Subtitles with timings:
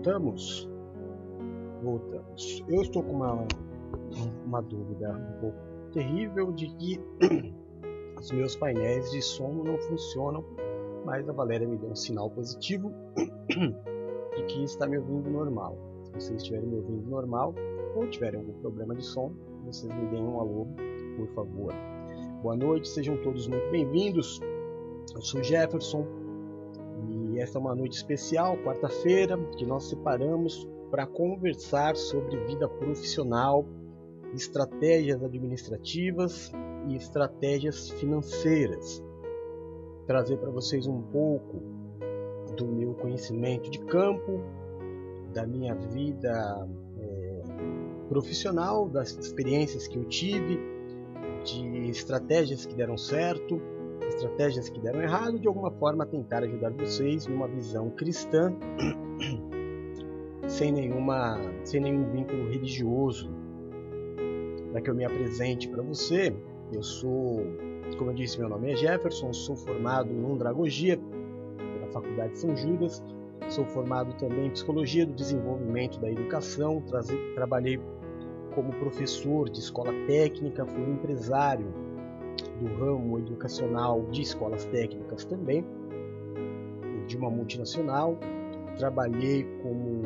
[0.00, 0.66] Voltamos?
[1.82, 2.64] Voltamos.
[2.66, 3.46] Eu estou com uma,
[4.46, 5.58] uma dúvida um pouco
[5.92, 6.98] terrível de que
[8.18, 10.42] os meus painéis de som não funcionam,
[11.04, 12.90] mas a Valéria me deu um sinal positivo
[13.54, 15.76] de que está me ouvindo normal.
[16.04, 17.54] Se vocês estiverem me ouvindo normal
[17.94, 19.34] ou tiverem algum problema de som,
[19.66, 20.66] vocês me deem um alô,
[21.18, 21.74] por favor.
[22.42, 24.40] Boa noite, sejam todos muito bem-vindos.
[25.14, 26.19] Eu sou Jefferson
[27.40, 33.64] esta é uma noite especial, quarta-feira, que nós separamos para conversar sobre vida profissional,
[34.34, 36.52] estratégias administrativas
[36.88, 39.02] e estratégias financeiras.
[40.06, 41.62] Trazer para vocês um pouco
[42.56, 44.40] do meu conhecimento de campo,
[45.32, 47.42] da minha vida é,
[48.08, 50.60] profissional, das experiências que eu tive,
[51.44, 53.60] de estratégias que deram certo,
[54.14, 58.52] estratégias que deram errado, de alguma forma tentar ajudar vocês numa visão cristã,
[60.46, 63.30] sem nenhuma, sem nenhum vínculo religioso.
[64.72, 66.34] Para que eu me apresente para você,
[66.72, 67.44] eu sou,
[67.98, 70.98] como eu disse, meu nome é Jefferson, sou formado em andragogia
[71.56, 73.02] pela Faculdade de São Judas,
[73.48, 76.82] sou formado também em psicologia do desenvolvimento da educação,
[77.34, 77.80] trabalhei
[78.54, 81.66] como professor de escola técnica, fui empresário
[82.60, 85.64] do ramo educacional de escolas técnicas também,
[87.06, 88.18] de uma multinacional.
[88.76, 90.02] Trabalhei como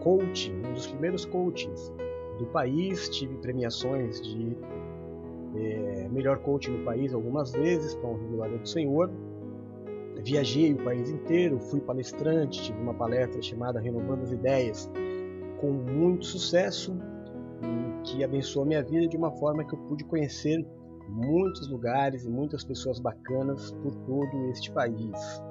[0.00, 1.92] coach, um dos primeiros coachings
[2.38, 4.56] do país, tive premiações de
[5.54, 9.10] é, melhor coach no país algumas vezes, com a Glória do Senhor.
[10.24, 14.90] Viajei o país inteiro, fui palestrante, tive uma palestra chamada Renovando as Ideias,
[15.60, 16.96] com muito sucesso,
[18.04, 20.64] que abençoou minha vida de uma forma que eu pude conhecer
[21.12, 25.42] muitos lugares e muitas pessoas bacanas por todo este país.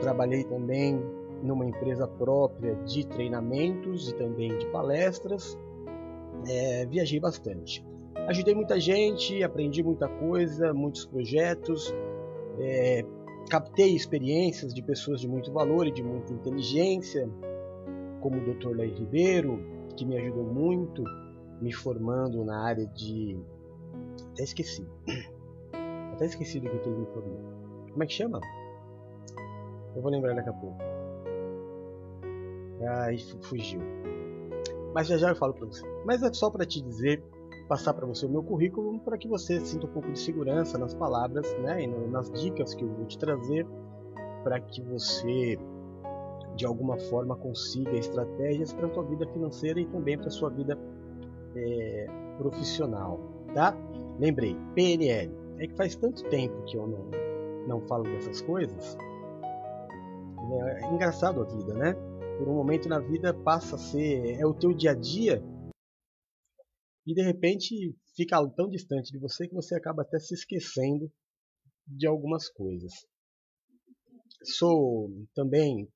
[0.00, 1.00] Trabalhei também
[1.42, 5.58] numa empresa própria de treinamentos e também de palestras.
[6.46, 7.84] É, viajei bastante.
[8.28, 11.92] Ajudei muita gente, aprendi muita coisa, muitos projetos,
[12.58, 13.04] é,
[13.48, 17.28] captei experiências de pessoas de muito valor e de muita inteligência,
[18.20, 18.76] como o Dr.
[18.76, 19.58] Lei Ribeiro,
[19.96, 21.02] que me ajudou muito
[21.60, 23.38] me formando na área de.
[24.40, 24.86] Até esqueci.
[26.14, 27.40] Até esqueci do que ele me formou.
[27.90, 28.40] Como é que chama?
[29.94, 30.78] Eu vou lembrar daqui a pouco.
[32.88, 33.82] Ai, fugiu.
[34.94, 35.86] Mas já já eu falo para você.
[36.06, 37.22] Mas é só para te dizer,
[37.68, 40.94] passar para você o meu currículo, para que você sinta um pouco de segurança nas
[40.94, 43.66] palavras, né, e nas dicas que eu vou te trazer,
[44.42, 45.58] para que você
[46.56, 50.78] de alguma forma consiga estratégias para sua vida financeira e também para sua vida
[51.54, 52.06] é,
[52.38, 53.20] profissional,
[53.54, 53.76] tá?
[54.20, 55.32] Lembrei, PNL.
[55.58, 57.10] É que faz tanto tempo que eu não,
[57.66, 58.94] não falo dessas coisas.
[58.94, 61.94] É, é engraçado a vida, né?
[62.36, 65.42] Por um momento na vida passa a ser é o teu dia a dia
[67.06, 71.10] e de repente fica tão distante de você que você acaba até se esquecendo
[71.86, 72.92] de algumas coisas.
[74.44, 75.88] Sou também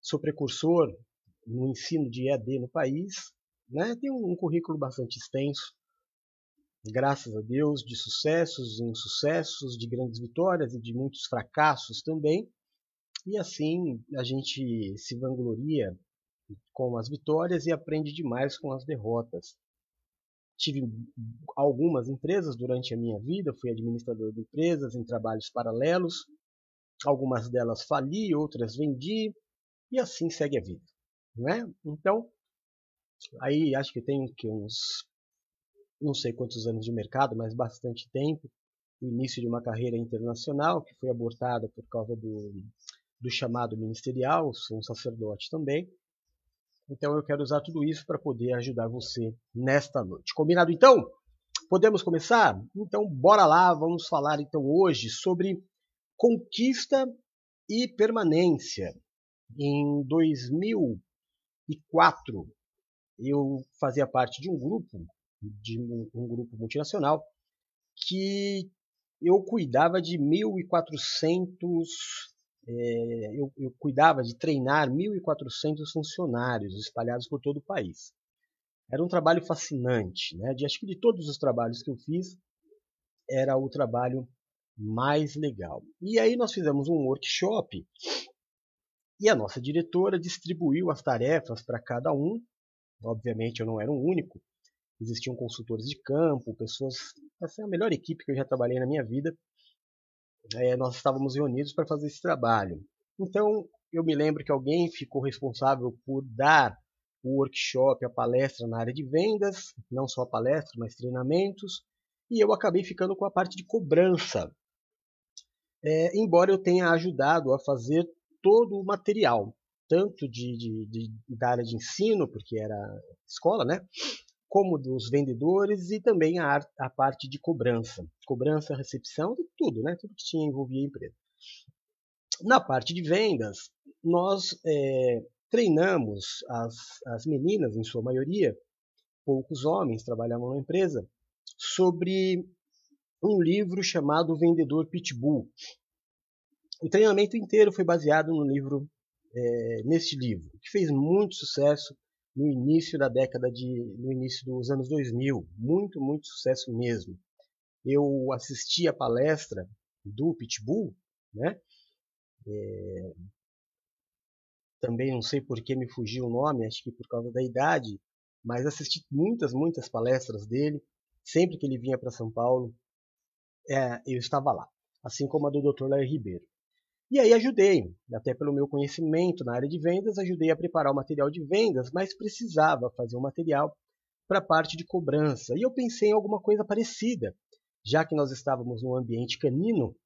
[0.00, 0.92] sou precursor
[1.46, 3.32] no ensino de EAD no país,
[3.68, 3.94] né?
[4.10, 5.77] Um, um currículo bastante extenso,
[6.90, 12.50] graças a Deus, de sucessos e insucessos, de grandes vitórias e de muitos fracassos também.
[13.26, 15.96] E assim a gente se vangloria
[16.72, 19.56] com as vitórias e aprende demais com as derrotas.
[20.56, 20.82] Tive
[21.56, 26.26] algumas empresas durante a minha vida, fui administrador de empresas em trabalhos paralelos.
[27.04, 29.32] Algumas delas fali, outras vendi,
[29.92, 30.84] e assim segue a vida.
[31.36, 31.64] Não é?
[31.84, 32.28] Então,
[33.42, 35.04] Aí acho que tem que uns
[36.00, 38.50] não sei quantos anos de mercado, mas bastante tempo.
[39.00, 42.52] O início de uma carreira internacional que foi abortada por causa do,
[43.20, 44.52] do chamado ministerial.
[44.54, 45.88] Sou um sacerdote também.
[46.90, 50.32] Então eu quero usar tudo isso para poder ajudar você nesta noite.
[50.34, 51.06] Combinado então?
[51.68, 52.58] Podemos começar?
[52.74, 55.62] Então bora lá, vamos falar então hoje sobre
[56.16, 57.06] conquista
[57.68, 58.98] e permanência.
[59.58, 62.50] Em 2004,
[63.18, 65.06] eu fazia parte de um grupo,
[65.40, 67.24] de um, grupo multinacional,
[67.96, 68.70] que
[69.20, 71.84] eu cuidava de 1.400,
[72.66, 78.12] é, eu, eu cuidava de treinar 1.400 funcionários espalhados por todo o país.
[78.90, 80.54] Era um trabalho fascinante, né?
[80.54, 82.36] De, acho que de todos os trabalhos que eu fiz,
[83.28, 84.26] era o trabalho
[84.76, 85.82] mais legal.
[86.00, 87.86] E aí nós fizemos um workshop
[89.20, 92.40] e a nossa diretora distribuiu as tarefas para cada um
[93.02, 94.40] Obviamente eu não era um único,
[95.00, 96.94] existiam consultores de campo, pessoas,
[97.42, 99.36] essa é a melhor equipe que eu já trabalhei na minha vida.
[100.54, 102.82] É, nós estávamos reunidos para fazer esse trabalho.
[103.18, 106.76] Então eu me lembro que alguém ficou responsável por dar
[107.22, 111.84] o workshop, a palestra na área de vendas, não só a palestra, mas treinamentos,
[112.30, 114.50] e eu acabei ficando com a parte de cobrança.
[115.82, 118.06] É, embora eu tenha ajudado a fazer
[118.42, 119.54] todo o material,
[119.88, 122.76] tanto de, de, de, da área de ensino, porque era
[123.26, 123.80] escola, né?
[124.48, 128.06] Como dos vendedores e também a, a parte de cobrança.
[128.26, 129.96] Cobrança, recepção, tudo, né?
[130.00, 131.14] tudo que tinha envolvia a empresa.
[132.42, 133.70] Na parte de vendas,
[134.02, 136.74] nós é, treinamos as,
[137.06, 138.56] as meninas, em sua maioria,
[139.24, 141.06] poucos homens trabalhavam na empresa,
[141.56, 142.46] sobre
[143.22, 145.50] um livro chamado Vendedor Pitbull.
[146.80, 148.88] O treinamento inteiro foi baseado no livro,
[149.34, 151.96] é, neste livro, que fez muito sucesso
[152.38, 157.18] no início da década de, no início dos anos 2000, muito, muito sucesso mesmo.
[157.84, 159.68] Eu assisti a palestra
[160.04, 160.94] do Pitbull,
[161.34, 161.60] né?
[162.46, 163.12] É,
[164.80, 168.00] também não sei por que me fugiu o nome, acho que por causa da idade,
[168.44, 170.80] mas assisti muitas, muitas palestras dele.
[171.24, 172.72] Sempre que ele vinha para São Paulo,
[173.68, 174.68] é, eu estava lá,
[175.02, 175.88] assim como a do Dr.
[175.88, 176.46] Larry Ribeiro.
[177.10, 180.96] E aí ajudei, até pelo meu conhecimento na área de vendas, ajudei a preparar o
[180.96, 183.74] material de vendas, mas precisava fazer um material
[184.28, 185.54] para a parte de cobrança.
[185.56, 187.34] E eu pensei em alguma coisa parecida,
[187.84, 189.96] já que nós estávamos num ambiente canino,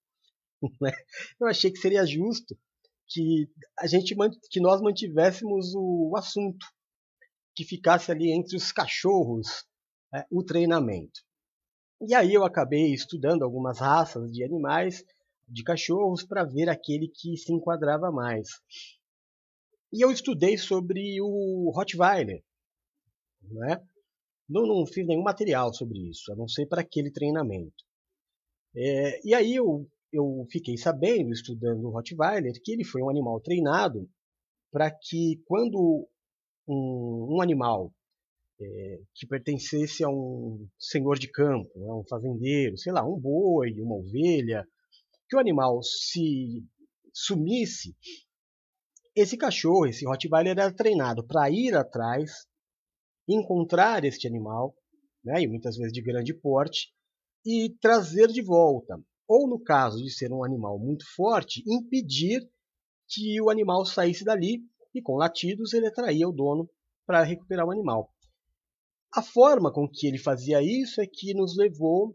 [0.80, 0.92] né?
[1.40, 2.56] eu achei que seria justo
[3.08, 4.14] que a gente
[4.48, 6.64] que nós mantivéssemos o assunto,
[7.54, 9.66] que ficasse ali entre os cachorros
[10.14, 11.20] é, o treinamento.
[12.00, 15.04] E aí eu acabei estudando algumas raças de animais,
[15.48, 18.48] de cachorros, para ver aquele que se enquadrava mais.
[19.92, 22.42] E eu estudei sobre o Rottweiler.
[23.42, 23.82] Né?
[24.48, 27.84] Não, não fiz nenhum material sobre isso, a não ser para aquele treinamento.
[28.74, 33.40] É, e aí eu eu fiquei sabendo, estudando o Rottweiler, que ele foi um animal
[33.40, 34.06] treinado
[34.70, 36.06] para que quando
[36.68, 37.90] um, um animal
[38.60, 43.72] é, que pertencesse a um senhor de campo, a um fazendeiro, sei lá, um boi,
[43.80, 44.66] uma ovelha,
[45.32, 46.62] que o animal se
[47.10, 47.96] sumisse,
[49.16, 52.46] esse cachorro, esse Rottweiler, era treinado para ir atrás,
[53.26, 54.76] encontrar este animal,
[55.24, 56.92] né, e muitas vezes de grande porte,
[57.46, 62.46] e trazer de volta ou no caso de ser um animal muito forte, impedir
[63.08, 64.62] que o animal saísse dali
[64.94, 66.68] e com latidos ele atraía o dono
[67.06, 68.12] para recuperar o animal.
[69.14, 72.14] A forma com que ele fazia isso é que nos levou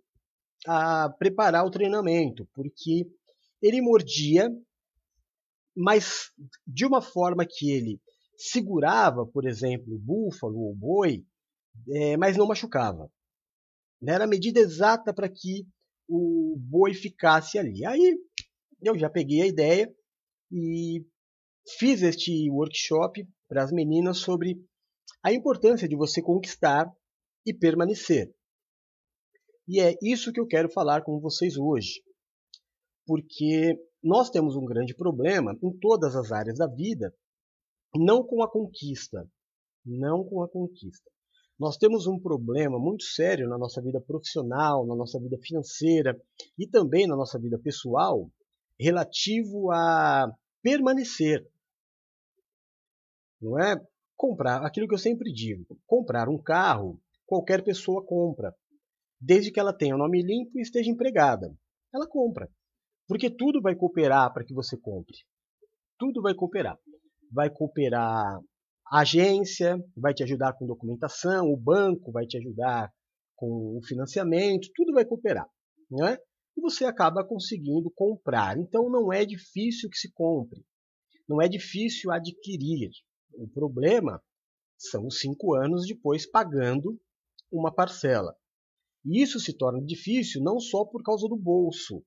[0.65, 3.07] a preparar o treinamento, porque
[3.61, 4.49] ele mordia,
[5.75, 6.31] mas
[6.65, 8.01] de uma forma que ele
[8.37, 11.25] segurava, por exemplo, o búfalo ou boi,
[11.89, 13.11] é, mas não machucava.
[14.05, 15.67] Era a medida exata para que
[16.07, 17.85] o boi ficasse ali.
[17.85, 18.17] Aí
[18.81, 19.91] eu já peguei a ideia
[20.51, 21.05] e
[21.79, 24.63] fiz este workshop para as meninas sobre
[25.23, 26.89] a importância de você conquistar
[27.45, 28.33] e permanecer.
[29.67, 32.01] E é isso que eu quero falar com vocês hoje.
[33.05, 37.13] Porque nós temos um grande problema em todas as áreas da vida,
[37.95, 39.29] não com a conquista,
[39.85, 41.09] não com a conquista.
[41.59, 46.19] Nós temos um problema muito sério na nossa vida profissional, na nossa vida financeira
[46.57, 48.29] e também na nossa vida pessoal
[48.79, 50.31] relativo a
[50.61, 51.45] permanecer.
[53.41, 53.75] Não é
[54.15, 58.55] comprar aquilo que eu sempre digo, comprar um carro, qualquer pessoa compra,
[59.19, 61.53] desde que ela tenha o nome limpo e esteja empregada.
[61.93, 62.49] Ela compra,
[63.07, 65.15] porque tudo vai cooperar para que você compre.
[65.97, 66.77] Tudo vai cooperar.
[67.31, 68.39] Vai cooperar
[68.89, 72.91] a agência vai te ajudar com documentação, o banco vai te ajudar
[73.35, 75.47] com o financiamento, tudo vai cooperar.
[75.91, 76.17] Né?
[76.55, 78.57] E você acaba conseguindo comprar.
[78.57, 80.65] Então não é difícil que se compre,
[81.27, 82.89] não é difícil adquirir.
[83.33, 84.21] O problema
[84.77, 86.97] são os cinco anos depois pagando
[87.51, 88.35] uma parcela.
[89.05, 92.03] E isso se torna difícil não só por causa do bolso,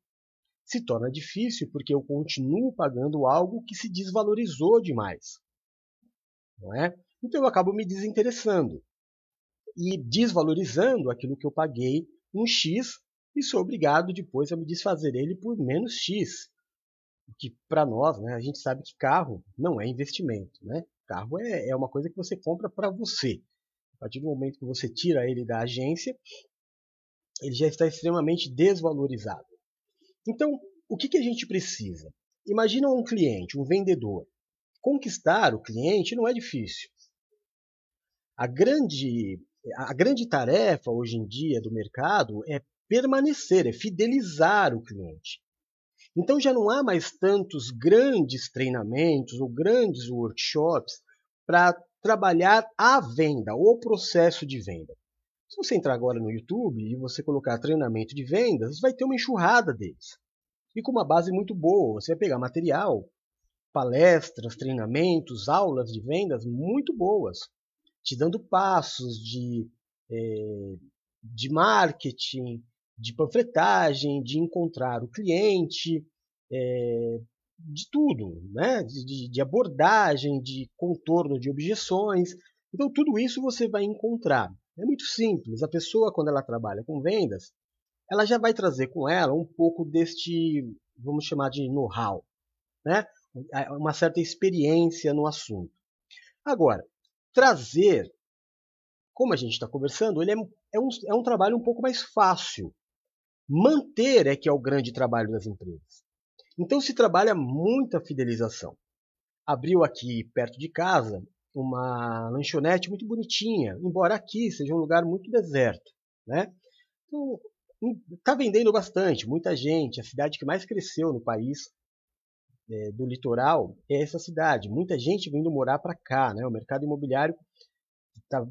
[0.64, 5.40] se torna difícil porque eu continuo pagando algo que se desvalorizou demais
[6.60, 6.94] não é?
[7.22, 8.82] Então eu acabo me desinteressando
[9.76, 12.98] e desvalorizando aquilo que eu paguei um X
[13.34, 16.50] e sou obrigado depois a me desfazer ele por menos X.
[17.38, 20.84] Que para nós, né, a gente sabe que carro não é investimento, né?
[21.06, 23.40] Carro é, é uma coisa que você compra para você.
[23.94, 26.16] A partir do momento que você tira ele da agência,
[27.42, 29.46] ele já está extremamente desvalorizado.
[30.26, 32.12] Então, o que, que a gente precisa?
[32.46, 34.26] Imagina um cliente, um vendedor,
[34.80, 36.88] Conquistar o cliente não é difícil.
[38.36, 39.38] A grande,
[39.76, 45.42] a grande tarefa hoje em dia do mercado é permanecer, é fidelizar o cliente.
[46.16, 51.02] Então já não há mais tantos grandes treinamentos ou grandes workshops
[51.46, 54.96] para trabalhar a venda, o processo de venda.
[55.50, 59.16] Se você entrar agora no YouTube e você colocar treinamento de vendas, vai ter uma
[59.16, 60.16] enxurrada deles.
[60.76, 63.04] E com uma base muito boa, você vai pegar material,
[63.72, 67.38] palestras, treinamentos, aulas de vendas muito boas,
[68.04, 69.68] te dando passos de,
[70.08, 70.76] é,
[71.20, 72.62] de marketing,
[72.96, 76.06] de panfletagem, de encontrar o cliente,
[76.52, 77.18] é,
[77.58, 78.84] de tudo, né?
[78.84, 82.30] De, de, abordagem, de contorno de objeções.
[82.72, 84.48] Então, tudo isso você vai encontrar.
[84.80, 85.62] É muito simples.
[85.62, 87.52] A pessoa, quando ela trabalha com vendas,
[88.10, 92.24] ela já vai trazer com ela um pouco deste, vamos chamar de know-how,
[92.84, 93.04] né?
[93.78, 95.72] uma certa experiência no assunto.
[96.44, 96.82] Agora,
[97.32, 98.10] trazer,
[99.14, 100.34] como a gente está conversando, ele é,
[100.74, 102.74] é, um, é um trabalho um pouco mais fácil.
[103.48, 106.04] Manter é que é o grande trabalho das empresas.
[106.58, 108.76] Então se trabalha muita fidelização.
[109.46, 111.22] Abriu aqui perto de casa
[111.54, 115.90] uma lanchonete muito bonitinha, embora aqui seja um lugar muito deserto,
[116.26, 116.52] né?
[117.06, 117.40] Então,
[118.12, 120.00] está vendendo bastante, muita gente.
[120.00, 121.70] A cidade que mais cresceu no país
[122.70, 124.68] é, do litoral é essa cidade.
[124.68, 126.46] Muita gente vindo morar para cá, né?
[126.46, 127.34] O mercado imobiliário
[128.16, 128.46] está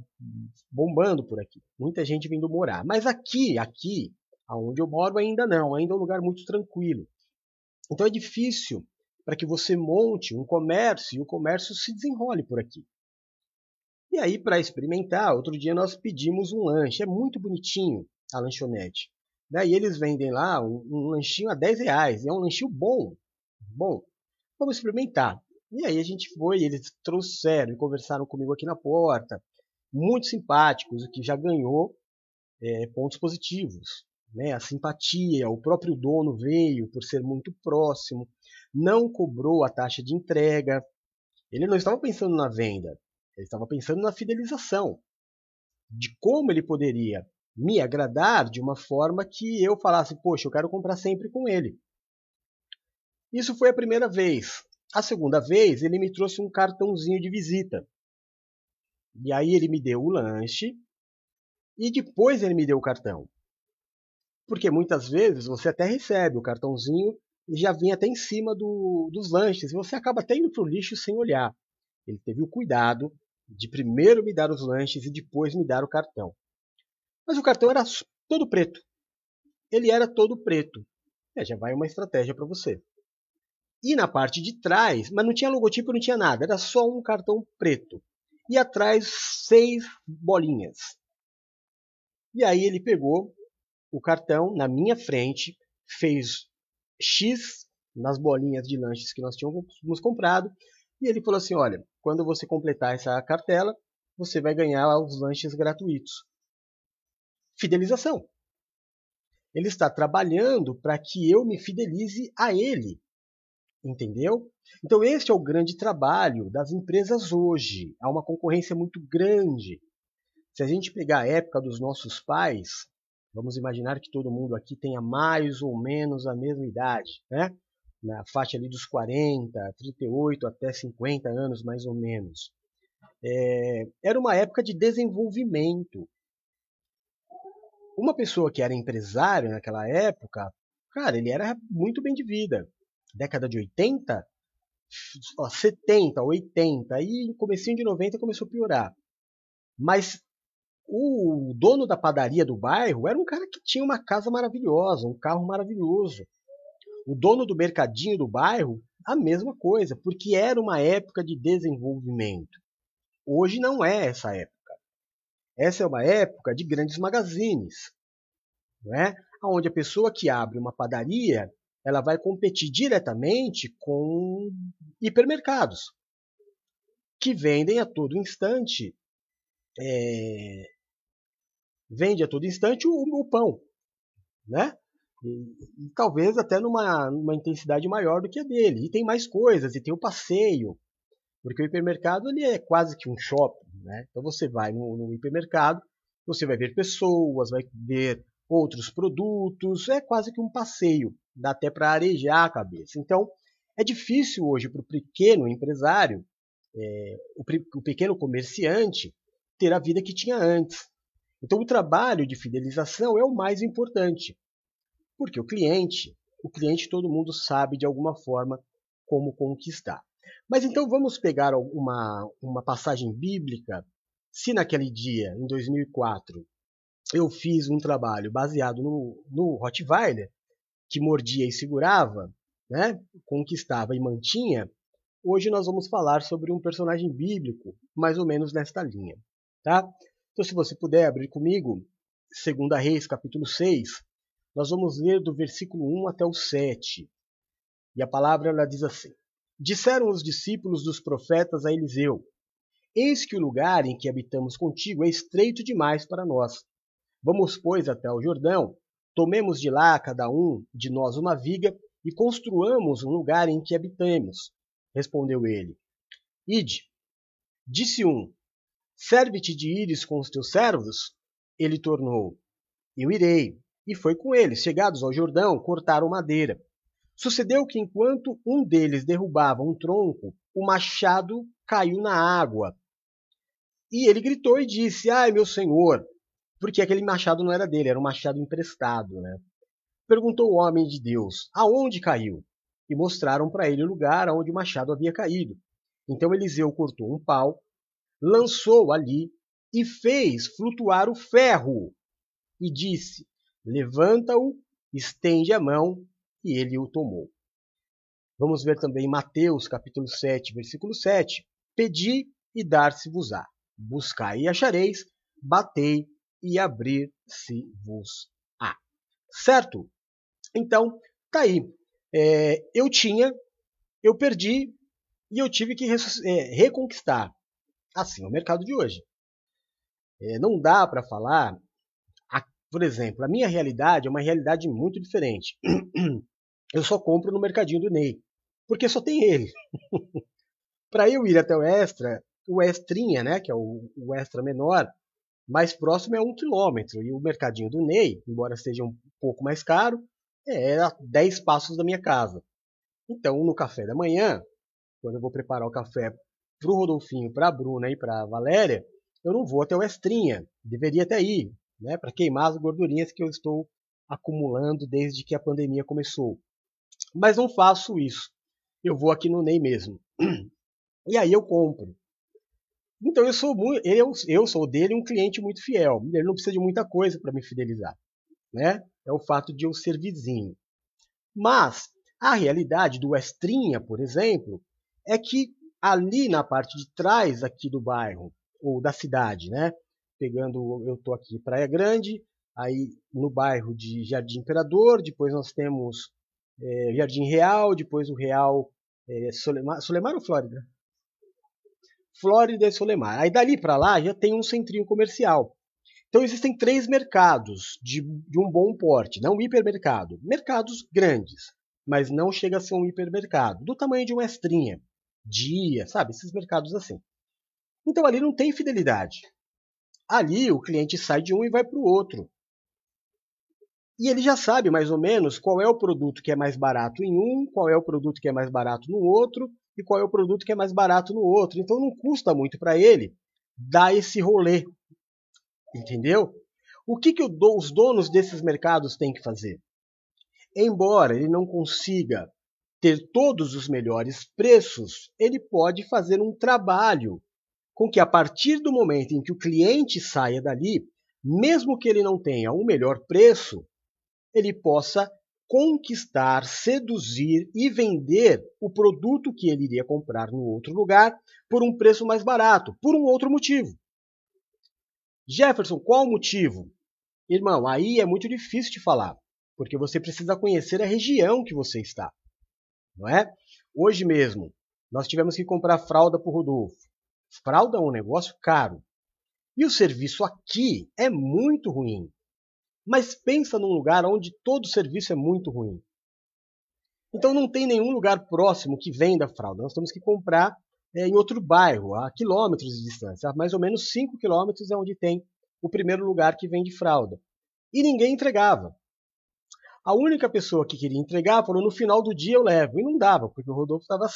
[0.70, 1.62] bombando por aqui.
[1.78, 2.84] Muita gente vindo morar.
[2.84, 4.14] Mas aqui, aqui,
[4.48, 5.76] aonde eu moro, ainda não.
[5.76, 7.08] Ainda é um lugar muito tranquilo.
[7.92, 8.86] Então é difícil
[9.26, 12.86] para que você monte um comércio e o comércio se desenrole por aqui.
[14.12, 17.04] E aí, para experimentar, outro dia nós pedimos um lanche.
[17.04, 19.12] É muito bonitinho a lanchonete.
[19.50, 22.26] Daí eles vendem lá um, um lanchinho a 10 reais.
[22.26, 23.16] É um lanchinho bom.
[23.76, 24.02] Bom,
[24.58, 25.40] vamos experimentar.
[25.72, 29.42] E aí a gente foi, eles trouxeram e conversaram comigo aqui na porta.
[29.94, 31.96] Muito simpáticos, o que já ganhou
[32.62, 38.28] é, pontos positivos né, a simpatia, o próprio dono veio por ser muito próximo,
[38.74, 40.84] não cobrou a taxa de entrega.
[41.52, 42.90] Ele não estava pensando na venda,
[43.36, 45.00] ele estava pensando na fidelização,
[45.90, 50.70] de como ele poderia me agradar de uma forma que eu falasse, poxa, eu quero
[50.70, 51.78] comprar sempre com ele.
[53.34, 54.64] Isso foi a primeira vez.
[54.94, 57.88] A segunda vez, ele me trouxe um cartãozinho de visita.
[59.24, 60.74] E aí ele me deu o lanche
[61.78, 63.30] e depois ele me deu o cartão.
[64.50, 67.16] Porque muitas vezes você até recebe o cartãozinho
[67.48, 69.72] e já vem até em cima do, dos lanches.
[69.72, 71.56] E você acaba até indo para o lixo sem olhar.
[72.08, 73.14] Ele teve o cuidado
[73.48, 76.36] de primeiro me dar os lanches e depois me dar o cartão.
[77.28, 77.84] Mas o cartão era
[78.28, 78.82] todo preto.
[79.72, 80.84] Ele era todo preto.
[81.38, 82.82] É, já vai uma estratégia para você.
[83.84, 87.04] E na parte de trás, mas não tinha logotipo, não tinha nada, era só um
[87.04, 88.02] cartão preto.
[88.50, 89.10] E atrás,
[89.46, 90.78] seis bolinhas.
[92.34, 93.32] E aí ele pegou
[93.92, 96.48] o cartão na minha frente, fez
[97.02, 100.52] X nas bolinhas de lanches que nós tínhamos comprado,
[101.02, 103.76] e ele falou assim: olha, quando você completar essa cartela,
[104.18, 106.26] você vai ganhar os lanches gratuitos.
[107.58, 108.28] Fidelização.
[109.54, 113.02] Ele está trabalhando para que eu me fidelize a ele.
[113.84, 114.52] Entendeu?
[114.84, 117.96] Então, este é o grande trabalho das empresas hoje.
[118.00, 119.82] Há uma concorrência muito grande.
[120.54, 122.88] Se a gente pegar a época dos nossos pais,
[123.34, 127.56] Vamos imaginar que todo mundo aqui tenha mais ou menos a mesma idade, né?
[128.02, 132.52] na faixa ali dos 40, 38 até 50 anos mais ou menos.
[133.24, 136.08] É, era uma época de desenvolvimento.
[137.98, 140.50] Uma pessoa que era empresário naquela época,
[140.92, 142.68] cara, ele era muito bem de vida.
[143.14, 144.26] Década de 80,
[145.50, 148.96] 70, 80, e no comecinho de 90 começou a piorar.
[149.78, 150.24] Mas
[150.92, 155.18] o dono da padaria do bairro era um cara que tinha uma casa maravilhosa, um
[155.18, 156.26] carro maravilhoso.
[157.06, 162.60] O dono do mercadinho do bairro, a mesma coisa, porque era uma época de desenvolvimento.
[163.26, 164.74] Hoje não é essa época.
[165.58, 167.92] Essa é uma época de grandes magazines,
[168.84, 169.16] não é?
[169.44, 171.50] onde a pessoa que abre uma padaria
[171.86, 174.50] ela vai competir diretamente com
[175.02, 175.94] hipermercados,
[177.20, 178.96] que vendem a todo instante
[179.80, 180.64] é,
[181.90, 183.60] vende a todo instante o, o pão,
[184.48, 184.74] né?
[185.24, 188.86] E, e, talvez até numa, numa intensidade maior do que a dele.
[188.86, 190.78] E tem mais coisas, e tem o passeio,
[191.42, 194.06] porque o hipermercado ele é quase que um shopping, né?
[194.10, 195.82] Então você vai no, no hipermercado,
[196.26, 201.70] você vai ver pessoas, vai ver outros produtos, é quase que um passeio, dá até
[201.70, 203.00] para arejar a cabeça.
[203.00, 203.30] Então
[203.78, 206.26] é difícil hoje para o pequeno empresário,
[206.76, 207.44] é, o,
[207.78, 209.14] o pequeno comerciante,
[209.58, 210.88] ter a vida que tinha antes.
[211.42, 214.38] Então, o trabalho de fidelização é o mais importante,
[215.18, 218.60] porque o cliente o cliente todo mundo sabe de alguma forma
[219.06, 220.02] como conquistar.
[220.50, 223.86] Mas então vamos pegar uma, uma passagem bíblica.
[224.32, 226.46] Se naquele dia, em 2004,
[227.14, 230.32] eu fiz um trabalho baseado no, no Rottweiler,
[230.90, 232.32] que mordia e segurava,
[232.70, 234.70] né, conquistava e mantinha,
[235.24, 239.16] hoje nós vamos falar sobre um personagem bíblico, mais ou menos nesta linha.
[239.64, 239.88] Tá?
[240.32, 241.86] Então, se você puder abrir comigo,
[242.46, 244.04] 2 Reis, capítulo 6,
[244.56, 247.10] nós vamos ler do versículo 1 até o 7.
[247.96, 249.14] E a palavra ela diz assim:
[249.60, 252.24] Disseram os discípulos dos profetas a Eliseu:
[252.96, 256.64] Eis que o lugar em que habitamos contigo é estreito demais para nós.
[257.22, 258.78] Vamos, pois, até o Jordão,
[259.16, 263.76] tomemos de lá cada um de nós uma viga e construamos um lugar em que
[263.76, 264.54] habitemos.
[264.96, 265.78] Respondeu ele.
[266.48, 266.84] Ide.
[267.68, 268.34] Disse um:
[269.02, 271.16] Serve-te de ires com os teus servos?
[271.58, 272.38] Ele tornou:
[272.98, 273.58] Eu irei.
[273.88, 274.60] E foi com eles.
[274.60, 276.62] Chegados ao Jordão, cortaram madeira.
[277.16, 282.76] Sucedeu que, enquanto um deles derrubava um tronco, o machado caiu na água.
[283.90, 286.06] E ele gritou e disse: Ai, meu senhor,
[286.60, 289.22] porque aquele machado não era dele, era um machado emprestado.
[289.22, 289.38] Né?
[290.10, 292.44] Perguntou o homem de Deus: Aonde caiu?
[292.90, 295.56] E mostraram para ele o lugar onde o machado havia caído.
[296.08, 297.62] Então Eliseu cortou um pau,
[298.22, 299.32] lançou ali
[299.74, 301.94] e fez flutuar o ferro.
[302.60, 303.28] E disse:
[303.66, 304.58] Levanta-o,
[304.94, 306.06] estende a mão,
[306.44, 307.32] e ele o tomou.
[308.38, 311.46] Vamos ver também Mateus capítulo 7, versículo 7.
[311.76, 313.46] Pedi e dar-se-vos-á.
[313.78, 315.06] Buscai e achareis,
[315.42, 316.08] batei
[316.42, 318.78] e abrir-se-vos-á.
[319.32, 319.90] Certo?
[320.56, 321.00] Então,
[321.32, 321.62] tá aí.
[322.14, 323.32] É, eu tinha,
[324.02, 324.74] eu perdi
[325.32, 327.32] e eu tive que é, reconquistar.
[327.96, 329.04] Assim, o mercado de hoje.
[330.22, 331.58] É, não dá para falar,
[332.32, 335.58] a, por exemplo, a minha realidade é uma realidade muito diferente.
[336.74, 338.22] Eu só compro no mercadinho do Ney,
[338.68, 339.52] porque só tem ele.
[340.92, 344.88] para eu ir até o extra, o extrinha, né, que é o, o extra menor,
[345.48, 347.02] mais próximo é um quilômetro.
[347.02, 350.00] E o mercadinho do Ney, embora seja um pouco mais caro,
[350.48, 352.44] é a 10 passos da minha casa.
[353.10, 354.44] Então, no café da manhã,
[355.02, 356.14] quando eu vou preparar o café
[356.60, 358.86] para o Rodolfinho, para a Bruna e para a Valéria,
[359.24, 360.46] eu não vou até o Estrinha.
[360.64, 363.68] Deveria até ir, né, para queimar as gordurinhas que eu estou
[364.08, 366.40] acumulando desde que a pandemia começou.
[367.14, 368.32] Mas não faço isso.
[368.84, 370.00] Eu vou aqui no Ney mesmo.
[371.08, 371.96] E aí eu compro.
[373.02, 376.02] Então eu sou muito, eu, eu sou dele um cliente muito fiel.
[376.14, 377.98] Ele não precisa de muita coisa para me fidelizar,
[378.54, 378.84] né?
[379.08, 380.56] É o fato de eu ser vizinho.
[381.36, 384.62] Mas a realidade do Estrinha, por exemplo,
[385.08, 385.48] é que
[385.82, 389.72] ali na parte de trás aqui do bairro ou da cidade, né?
[390.20, 392.22] Pegando, eu estou aqui Praia Grande,
[392.58, 396.12] aí no bairro de Jardim Imperador, depois nós temos
[396.62, 398.70] é, Jardim Real, depois o Real
[399.08, 400.66] é, Solemar, Solemar ou Flórida?
[402.20, 403.20] Flórida e Solemar.
[403.20, 405.56] Aí dali para lá já tem um centrinho comercial.
[406.10, 410.20] Então existem três mercados de, de um bom porte, não um hipermercado.
[410.22, 411.54] Mercados grandes,
[411.88, 414.82] mas não chega a ser um hipermercado, do tamanho de uma estrinha,
[415.30, 416.12] dia, sabe?
[416.12, 417.00] Esses mercados assim.
[417.88, 419.22] Então ali não tem fidelidade.
[420.08, 422.30] Ali o cliente sai de um e vai para o outro.
[424.00, 427.04] E ele já sabe mais ou menos qual é o produto que é mais barato
[427.04, 430.04] em um, qual é o produto que é mais barato no outro e qual é
[430.04, 431.60] o produto que é mais barato no outro.
[431.60, 433.14] Então não custa muito para ele
[433.58, 434.66] dar esse rolê.
[435.76, 436.34] Entendeu?
[436.88, 439.62] O que, que os donos desses mercados têm que fazer?
[440.56, 442.32] Embora ele não consiga
[442.82, 447.22] ter todos os melhores preços, ele pode fazer um trabalho
[447.74, 450.86] com que a partir do momento em que o cliente saia dali,
[451.24, 453.66] mesmo que ele não tenha o melhor preço,
[454.34, 455.10] ele possa
[455.48, 461.18] conquistar, seduzir e vender o produto que ele iria comprar no outro lugar
[461.50, 463.76] por um preço mais barato, por um outro motivo.
[465.28, 466.72] Jefferson, qual o motivo?
[467.28, 469.16] Irmão, aí é muito difícil de falar,
[469.56, 472.12] porque você precisa conhecer a região que você está,
[473.00, 473.32] não é?
[473.74, 474.54] Hoje mesmo,
[474.92, 476.76] nós tivemos que comprar fralda para o Rodolfo.
[477.44, 478.84] Fralda é um negócio caro.
[479.56, 482.10] E o serviço aqui é muito ruim.
[482.86, 485.82] Mas pensa num lugar onde todo o serviço é muito ruim.
[487.14, 489.64] Então não tem nenhum lugar próximo que venda fralda.
[489.64, 490.56] Nós temos que comprar
[490.96, 493.30] é, em outro bairro, a quilômetros de distância.
[493.30, 495.24] A mais ou menos 5 quilômetros é onde tem
[495.62, 497.20] o primeiro lugar que vende fralda.
[497.74, 498.76] E ninguém entregava.
[499.84, 502.80] A única pessoa que queria entregar falou: no final do dia eu levo.
[502.80, 504.08] E não dava, porque o Rodolfo estava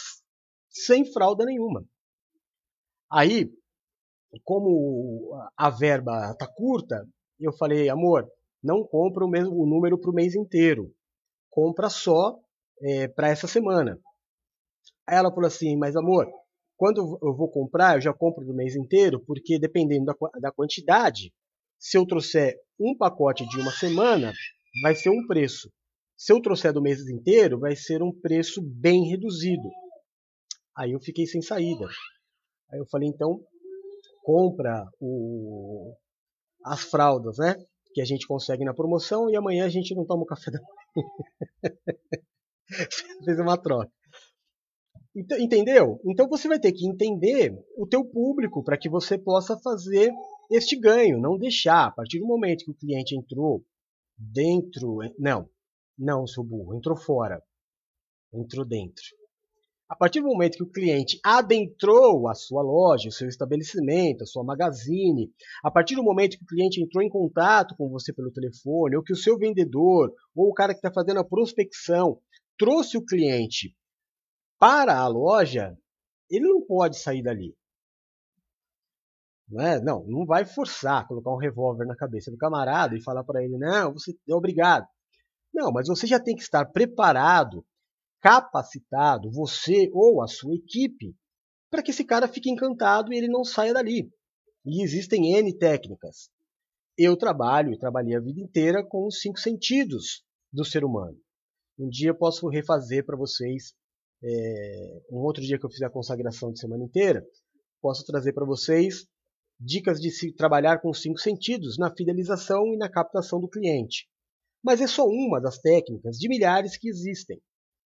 [0.70, 1.84] sem fralda nenhuma.
[3.12, 3.52] Aí,
[4.44, 7.08] como a verba está curta,
[7.40, 8.28] eu falei: amor,
[8.64, 10.94] não compra o mesmo o número para o mês inteiro.
[11.50, 12.40] compra só
[12.82, 14.00] é, para essa semana.
[15.08, 16.28] Aí ela falou assim, mas amor,
[16.78, 21.34] quando eu vou comprar, eu já compro do mês inteiro, porque dependendo da, da quantidade,
[21.78, 24.32] se eu trouxer um pacote de uma semana,
[24.82, 25.72] vai ser um preço.
[26.18, 29.70] Se eu trouxer do mês inteiro, vai ser um preço bem reduzido.
[30.76, 31.86] Aí eu fiquei sem saída.
[32.72, 33.40] Aí eu falei, então,
[34.24, 35.96] compra o,
[36.64, 37.56] as fraldas, né?
[37.94, 40.60] Que a gente consegue na promoção e amanhã a gente não toma o café da
[40.60, 41.10] manhã.
[43.26, 43.92] Fez uma troca.
[45.16, 46.00] Então, entendeu?
[46.06, 50.12] Então você vai ter que entender o teu público para que você possa fazer
[50.50, 51.86] este ganho, não deixar.
[51.86, 53.64] A partir do momento que o cliente entrou
[54.18, 55.50] dentro, não,
[55.98, 57.42] não, seu burro, entrou fora,
[58.34, 59.04] entrou dentro.
[59.88, 64.26] A partir do momento que o cliente adentrou a sua loja, o seu estabelecimento, a
[64.26, 65.32] sua magazine,
[65.64, 69.04] a partir do momento que o cliente entrou em contato com você pelo telefone, ou
[69.04, 72.20] que o seu vendedor, ou o cara que está fazendo a prospecção,
[72.58, 73.76] trouxe o cliente
[74.58, 75.78] para a loja,
[76.30, 77.56] ele não pode sair dali.
[79.50, 79.82] Não, é?
[79.82, 83.58] não, não vai forçar colocar um revólver na cabeça do camarada e falar para ele,
[83.58, 84.86] não, você é obrigado.
[85.54, 87.66] Não, mas você já tem que estar preparado,
[88.22, 91.16] capacitado, você ou a sua equipe,
[91.70, 94.10] para que esse cara fique encantado e ele não saia dali.
[94.66, 96.30] E existem N técnicas.
[96.98, 101.18] Eu trabalho e trabalhei a vida inteira com os cinco sentidos do ser humano.
[101.78, 103.74] Um dia eu posso refazer para vocês,
[104.24, 107.26] é, um outro dia que eu fizer a consagração de semana inteira,
[107.82, 109.06] posso trazer para vocês
[109.64, 114.10] dicas de se trabalhar com os cinco sentidos na fidelização e na captação do cliente.
[114.62, 117.42] Mas é só uma das técnicas de milhares que existem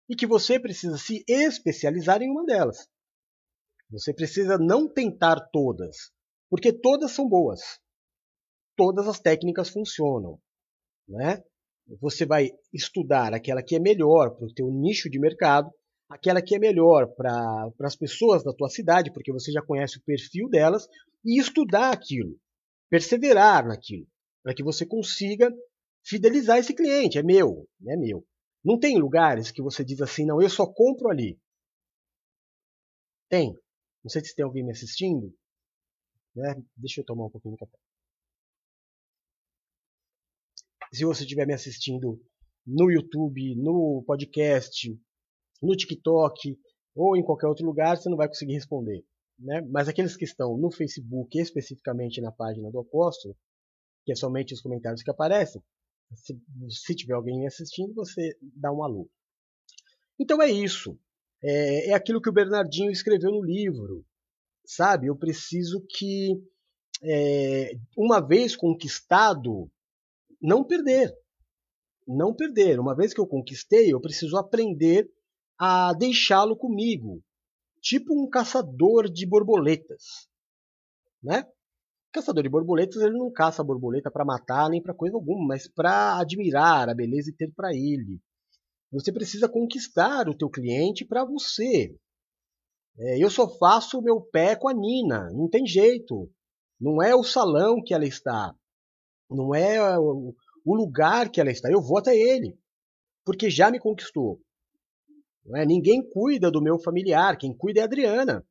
[0.08, 2.86] e que você precisa se especializar em uma delas.
[3.90, 6.12] Você precisa não tentar todas,
[6.50, 7.60] porque todas são boas.
[8.76, 10.38] Todas as técnicas funcionam.
[11.08, 11.42] Né?
[12.00, 15.70] Você vai estudar aquela que é melhor para o teu nicho de mercado,
[16.08, 20.02] aquela que é melhor para as pessoas da tua cidade, porque você já conhece o
[20.02, 20.86] perfil delas,
[21.24, 22.38] e estudar aquilo,
[22.90, 24.06] perseverar naquilo,
[24.42, 25.50] para que você consiga
[26.04, 27.18] fidelizar esse cliente.
[27.18, 28.26] É meu, é meu.
[28.64, 31.38] Não tem lugares que você diz assim, não, eu só compro ali.
[33.28, 33.52] Tem.
[34.02, 35.34] Não sei se tem alguém me assistindo.
[36.34, 36.62] Né?
[36.76, 37.78] Deixa eu tomar um pouquinho de café.
[40.92, 42.22] Se você estiver me assistindo
[42.66, 44.96] no YouTube, no podcast,
[45.64, 46.58] no TikTok
[46.94, 49.04] ou em qualquer outro lugar, você não vai conseguir responder.
[49.38, 49.60] Né?
[49.62, 53.36] Mas aqueles que estão no Facebook, especificamente na página do apóstolo,
[54.04, 55.62] que é somente os comentários que aparecem,
[56.14, 59.08] se, se tiver alguém assistindo, você dá um alô.
[60.18, 60.98] Então é isso.
[61.42, 64.04] É, é aquilo que o Bernardinho escreveu no livro.
[64.64, 65.08] Sabe?
[65.08, 66.40] Eu preciso que,
[67.02, 69.70] é, uma vez conquistado,
[70.40, 71.12] não perder.
[72.06, 72.78] Não perder.
[72.78, 75.10] Uma vez que eu conquistei, eu preciso aprender
[75.58, 77.22] a deixá-lo comigo.
[77.80, 80.28] Tipo um caçador de borboletas.
[81.22, 81.46] Né?
[82.12, 86.18] Caçador de borboletas, ele não caça borboleta para matar nem para coisa alguma, mas para
[86.18, 88.20] admirar a beleza e ter para ele.
[88.92, 91.94] Você precisa conquistar o teu cliente para você.
[92.96, 96.30] É, eu só faço o meu pé com a Nina, não tem jeito.
[96.80, 98.54] Não é o salão que ela está,
[99.30, 100.34] não é o
[100.74, 101.70] lugar que ela está.
[101.70, 102.58] Eu vou até ele,
[103.24, 104.40] porque já me conquistou.
[105.54, 105.66] É?
[105.66, 108.46] Ninguém cuida do meu familiar, quem cuida é a Adriana.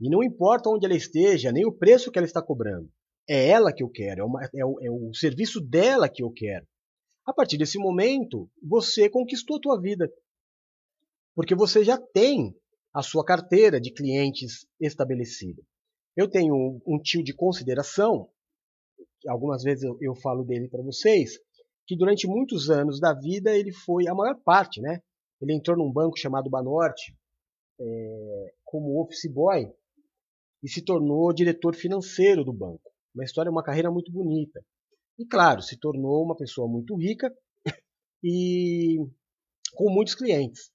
[0.00, 2.90] E não importa onde ela esteja, nem o preço que ela está cobrando.
[3.28, 6.30] É ela que eu quero, é, uma, é, o, é o serviço dela que eu
[6.30, 6.66] quero.
[7.26, 10.10] A partir desse momento, você conquistou a tua vida.
[11.34, 12.56] Porque você já tem
[12.92, 15.62] a sua carteira de clientes estabelecida.
[16.16, 18.28] Eu tenho um, um tio de consideração,
[19.28, 21.38] algumas vezes eu, eu falo dele para vocês,
[21.86, 25.00] que durante muitos anos da vida ele foi, a maior parte, né?
[25.40, 27.16] Ele entrou num banco chamado Banorte
[27.80, 29.72] é, como office boy
[30.62, 32.90] e se tornou diretor financeiro do banco.
[33.14, 34.64] Uma história, uma carreira muito bonita.
[35.18, 37.32] E claro, se tornou uma pessoa muito rica
[38.22, 38.98] e
[39.74, 40.70] com muitos clientes.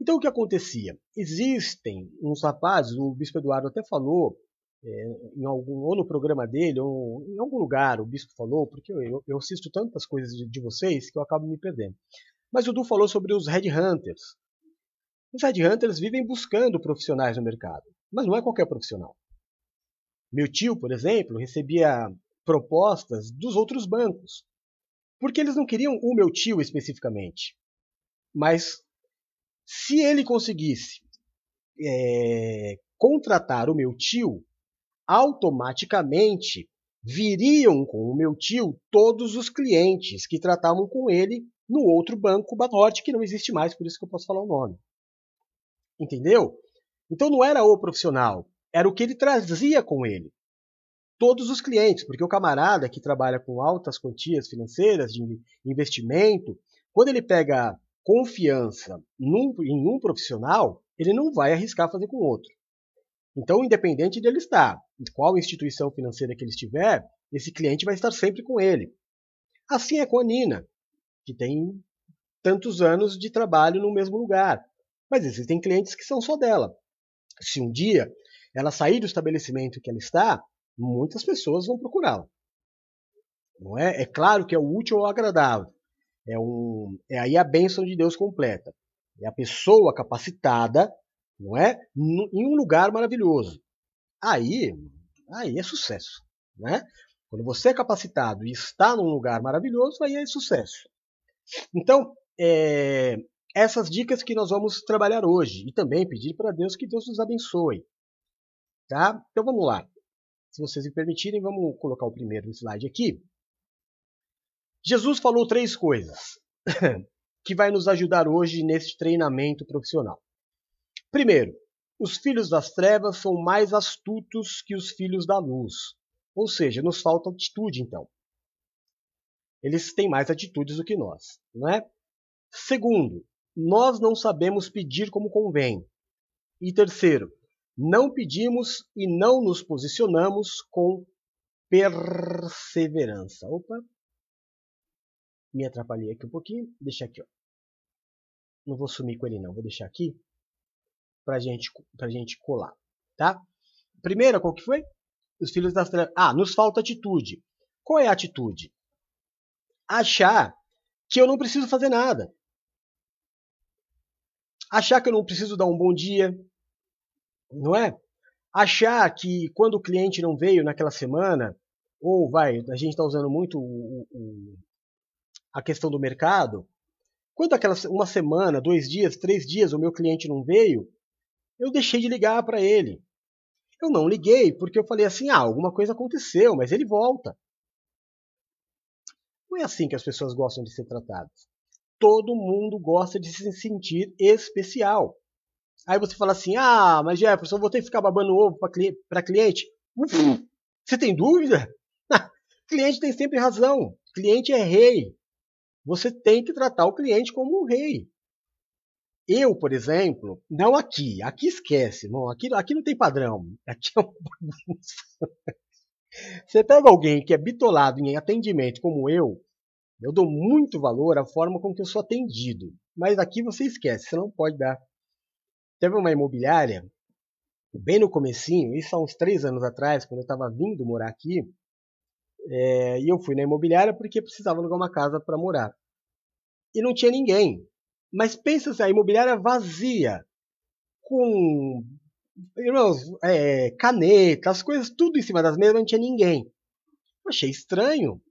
[0.00, 0.98] Então o que acontecia?
[1.16, 4.36] Existem uns rapazes, o Bispo Eduardo até falou,
[4.84, 5.04] é,
[5.36, 9.02] em algum, ou no programa dele, ou em algum lugar o Bispo falou, porque eu,
[9.02, 11.94] eu, eu assisto tantas coisas de, de, vocês que eu acabo me perdendo.
[12.54, 14.36] Mas o Du falou sobre os headhunters.
[15.32, 17.82] Os headhunters vivem buscando profissionais no mercado.
[18.12, 19.16] Mas não é qualquer profissional.
[20.32, 22.08] Meu tio, por exemplo, recebia
[22.44, 24.44] propostas dos outros bancos,
[25.18, 27.56] porque eles não queriam o meu tio especificamente.
[28.32, 28.84] Mas
[29.66, 31.00] se ele conseguisse
[31.80, 34.44] é, contratar o meu tio,
[35.08, 36.68] automaticamente
[37.02, 42.56] viriam com o meu tio todos os clientes que tratavam com ele no outro banco,
[42.56, 44.78] Banorte, que não existe mais, por isso que eu posso falar o nome.
[45.98, 46.58] Entendeu?
[47.10, 50.32] Então não era o profissional, era o que ele trazia com ele.
[51.18, 55.22] Todos os clientes, porque o camarada que trabalha com altas quantias financeiras de
[55.64, 56.58] investimento,
[56.92, 62.52] quando ele pega confiança num, em um profissional, ele não vai arriscar fazer com outro.
[63.36, 64.78] Então, independente de ele estar,
[65.12, 68.94] qual instituição financeira que ele estiver, esse cliente vai estar sempre com ele.
[69.68, 70.66] Assim é com a Nina,
[71.24, 71.82] que tem
[72.42, 74.62] tantos anos de trabalho no mesmo lugar.
[75.10, 76.74] Mas existem clientes que são só dela.
[77.40, 78.10] Se um dia
[78.54, 80.42] ela sair do estabelecimento que ela está,
[80.78, 82.26] muitas pessoas vão procurá-la.
[83.58, 84.02] Não é?
[84.02, 85.72] É claro que é o útil ou agradável.
[86.28, 88.74] É, um, é aí a bênção de Deus completa.
[89.20, 90.92] É a pessoa capacitada,
[91.38, 91.78] não é?
[91.96, 93.60] Em um lugar maravilhoso.
[94.22, 94.72] Aí,
[95.32, 96.22] aí é sucesso,
[96.56, 96.82] né?
[97.28, 100.88] Quando você é capacitado e está num lugar maravilhoso, aí é sucesso.
[101.74, 103.16] Então, é,
[103.54, 107.20] essas dicas que nós vamos trabalhar hoje e também pedir para Deus que Deus nos
[107.20, 107.84] abençoe.
[108.88, 109.22] Tá?
[109.30, 109.88] Então vamos lá.
[110.50, 113.22] Se vocês me permitirem, vamos colocar o primeiro slide aqui.
[114.84, 116.38] Jesus falou três coisas
[117.44, 120.20] que vai nos ajudar hoje neste treinamento profissional.
[121.10, 121.54] Primeiro,
[121.98, 125.74] os filhos das trevas são mais astutos que os filhos da luz.
[126.34, 128.08] Ou seja, nos falta atitude então.
[129.64, 131.82] Eles têm mais atitudes do que nós, não é?
[132.52, 135.82] Segundo, nós não sabemos pedir como convém.
[136.60, 137.32] E terceiro,
[137.76, 141.06] não pedimos e não nos posicionamos com
[141.70, 143.48] perseverança.
[143.48, 143.80] Opa,
[145.52, 146.70] me atrapalhei aqui um pouquinho.
[146.78, 147.24] Deixa aqui, ó.
[148.66, 150.14] Não vou sumir com ele não, vou deixar aqui
[151.24, 152.74] pra gente, pra gente colar,
[153.16, 153.40] tá?
[154.02, 154.84] Primeira, qual que foi?
[155.40, 156.12] Os filhos das trevas.
[156.14, 157.42] Ah, nos falta atitude.
[157.82, 158.70] Qual é a atitude?
[159.88, 160.54] Achar
[161.08, 162.32] que eu não preciso fazer nada.
[164.70, 166.36] Achar que eu não preciso dar um bom dia,
[167.50, 167.96] não é?
[168.52, 171.56] Achar que quando o cliente não veio naquela semana,
[172.00, 174.56] ou vai, a gente está usando muito o, o,
[175.52, 176.68] a questão do mercado,
[177.34, 180.88] quando aquela uma semana, dois dias, três dias o meu cliente não veio,
[181.58, 183.02] eu deixei de ligar para ele.
[183.82, 187.36] Eu não liguei porque eu falei assim, ah, alguma coisa aconteceu, mas ele volta.
[189.54, 191.46] Não é assim que as pessoas gostam de ser tratadas.
[192.00, 195.16] Todo mundo gosta de se sentir especial.
[195.86, 199.64] Aí você fala assim: ah, mas Jefferson, vou ter que ficar babando ovo para cliente.
[199.96, 200.44] Uf,
[200.84, 201.72] você tem dúvida?
[202.68, 203.96] cliente tem sempre razão.
[204.12, 205.16] Cliente é rei.
[205.84, 208.08] Você tem que tratar o cliente como um rei.
[209.28, 211.22] Eu, por exemplo, não aqui.
[211.22, 212.08] Aqui esquece.
[212.08, 213.46] Não, aqui, aqui não tem padrão.
[213.68, 214.94] Aqui é uma bagunça.
[216.46, 219.43] Você pega alguém que é bitolado em atendimento como eu,
[220.04, 222.72] eu dou muito valor à forma com que eu sou atendido.
[222.96, 224.78] Mas aqui você esquece, você não pode dar
[225.84, 226.82] Teve uma imobiliária,
[227.74, 231.42] bem no comecinho, isso há uns três anos atrás, quando eu estava vindo morar aqui,
[232.48, 235.74] é, e eu fui na imobiliária porque precisava alugar uma casa para morar.
[236.74, 237.66] E não tinha ninguém.
[238.12, 240.24] Mas pensa assim, a imobiliária vazia,
[241.02, 241.82] com
[242.56, 246.44] irmãos, é, caneta, as coisas tudo em cima das mesas, não tinha ninguém.
[247.24, 248.22] Eu achei estranho,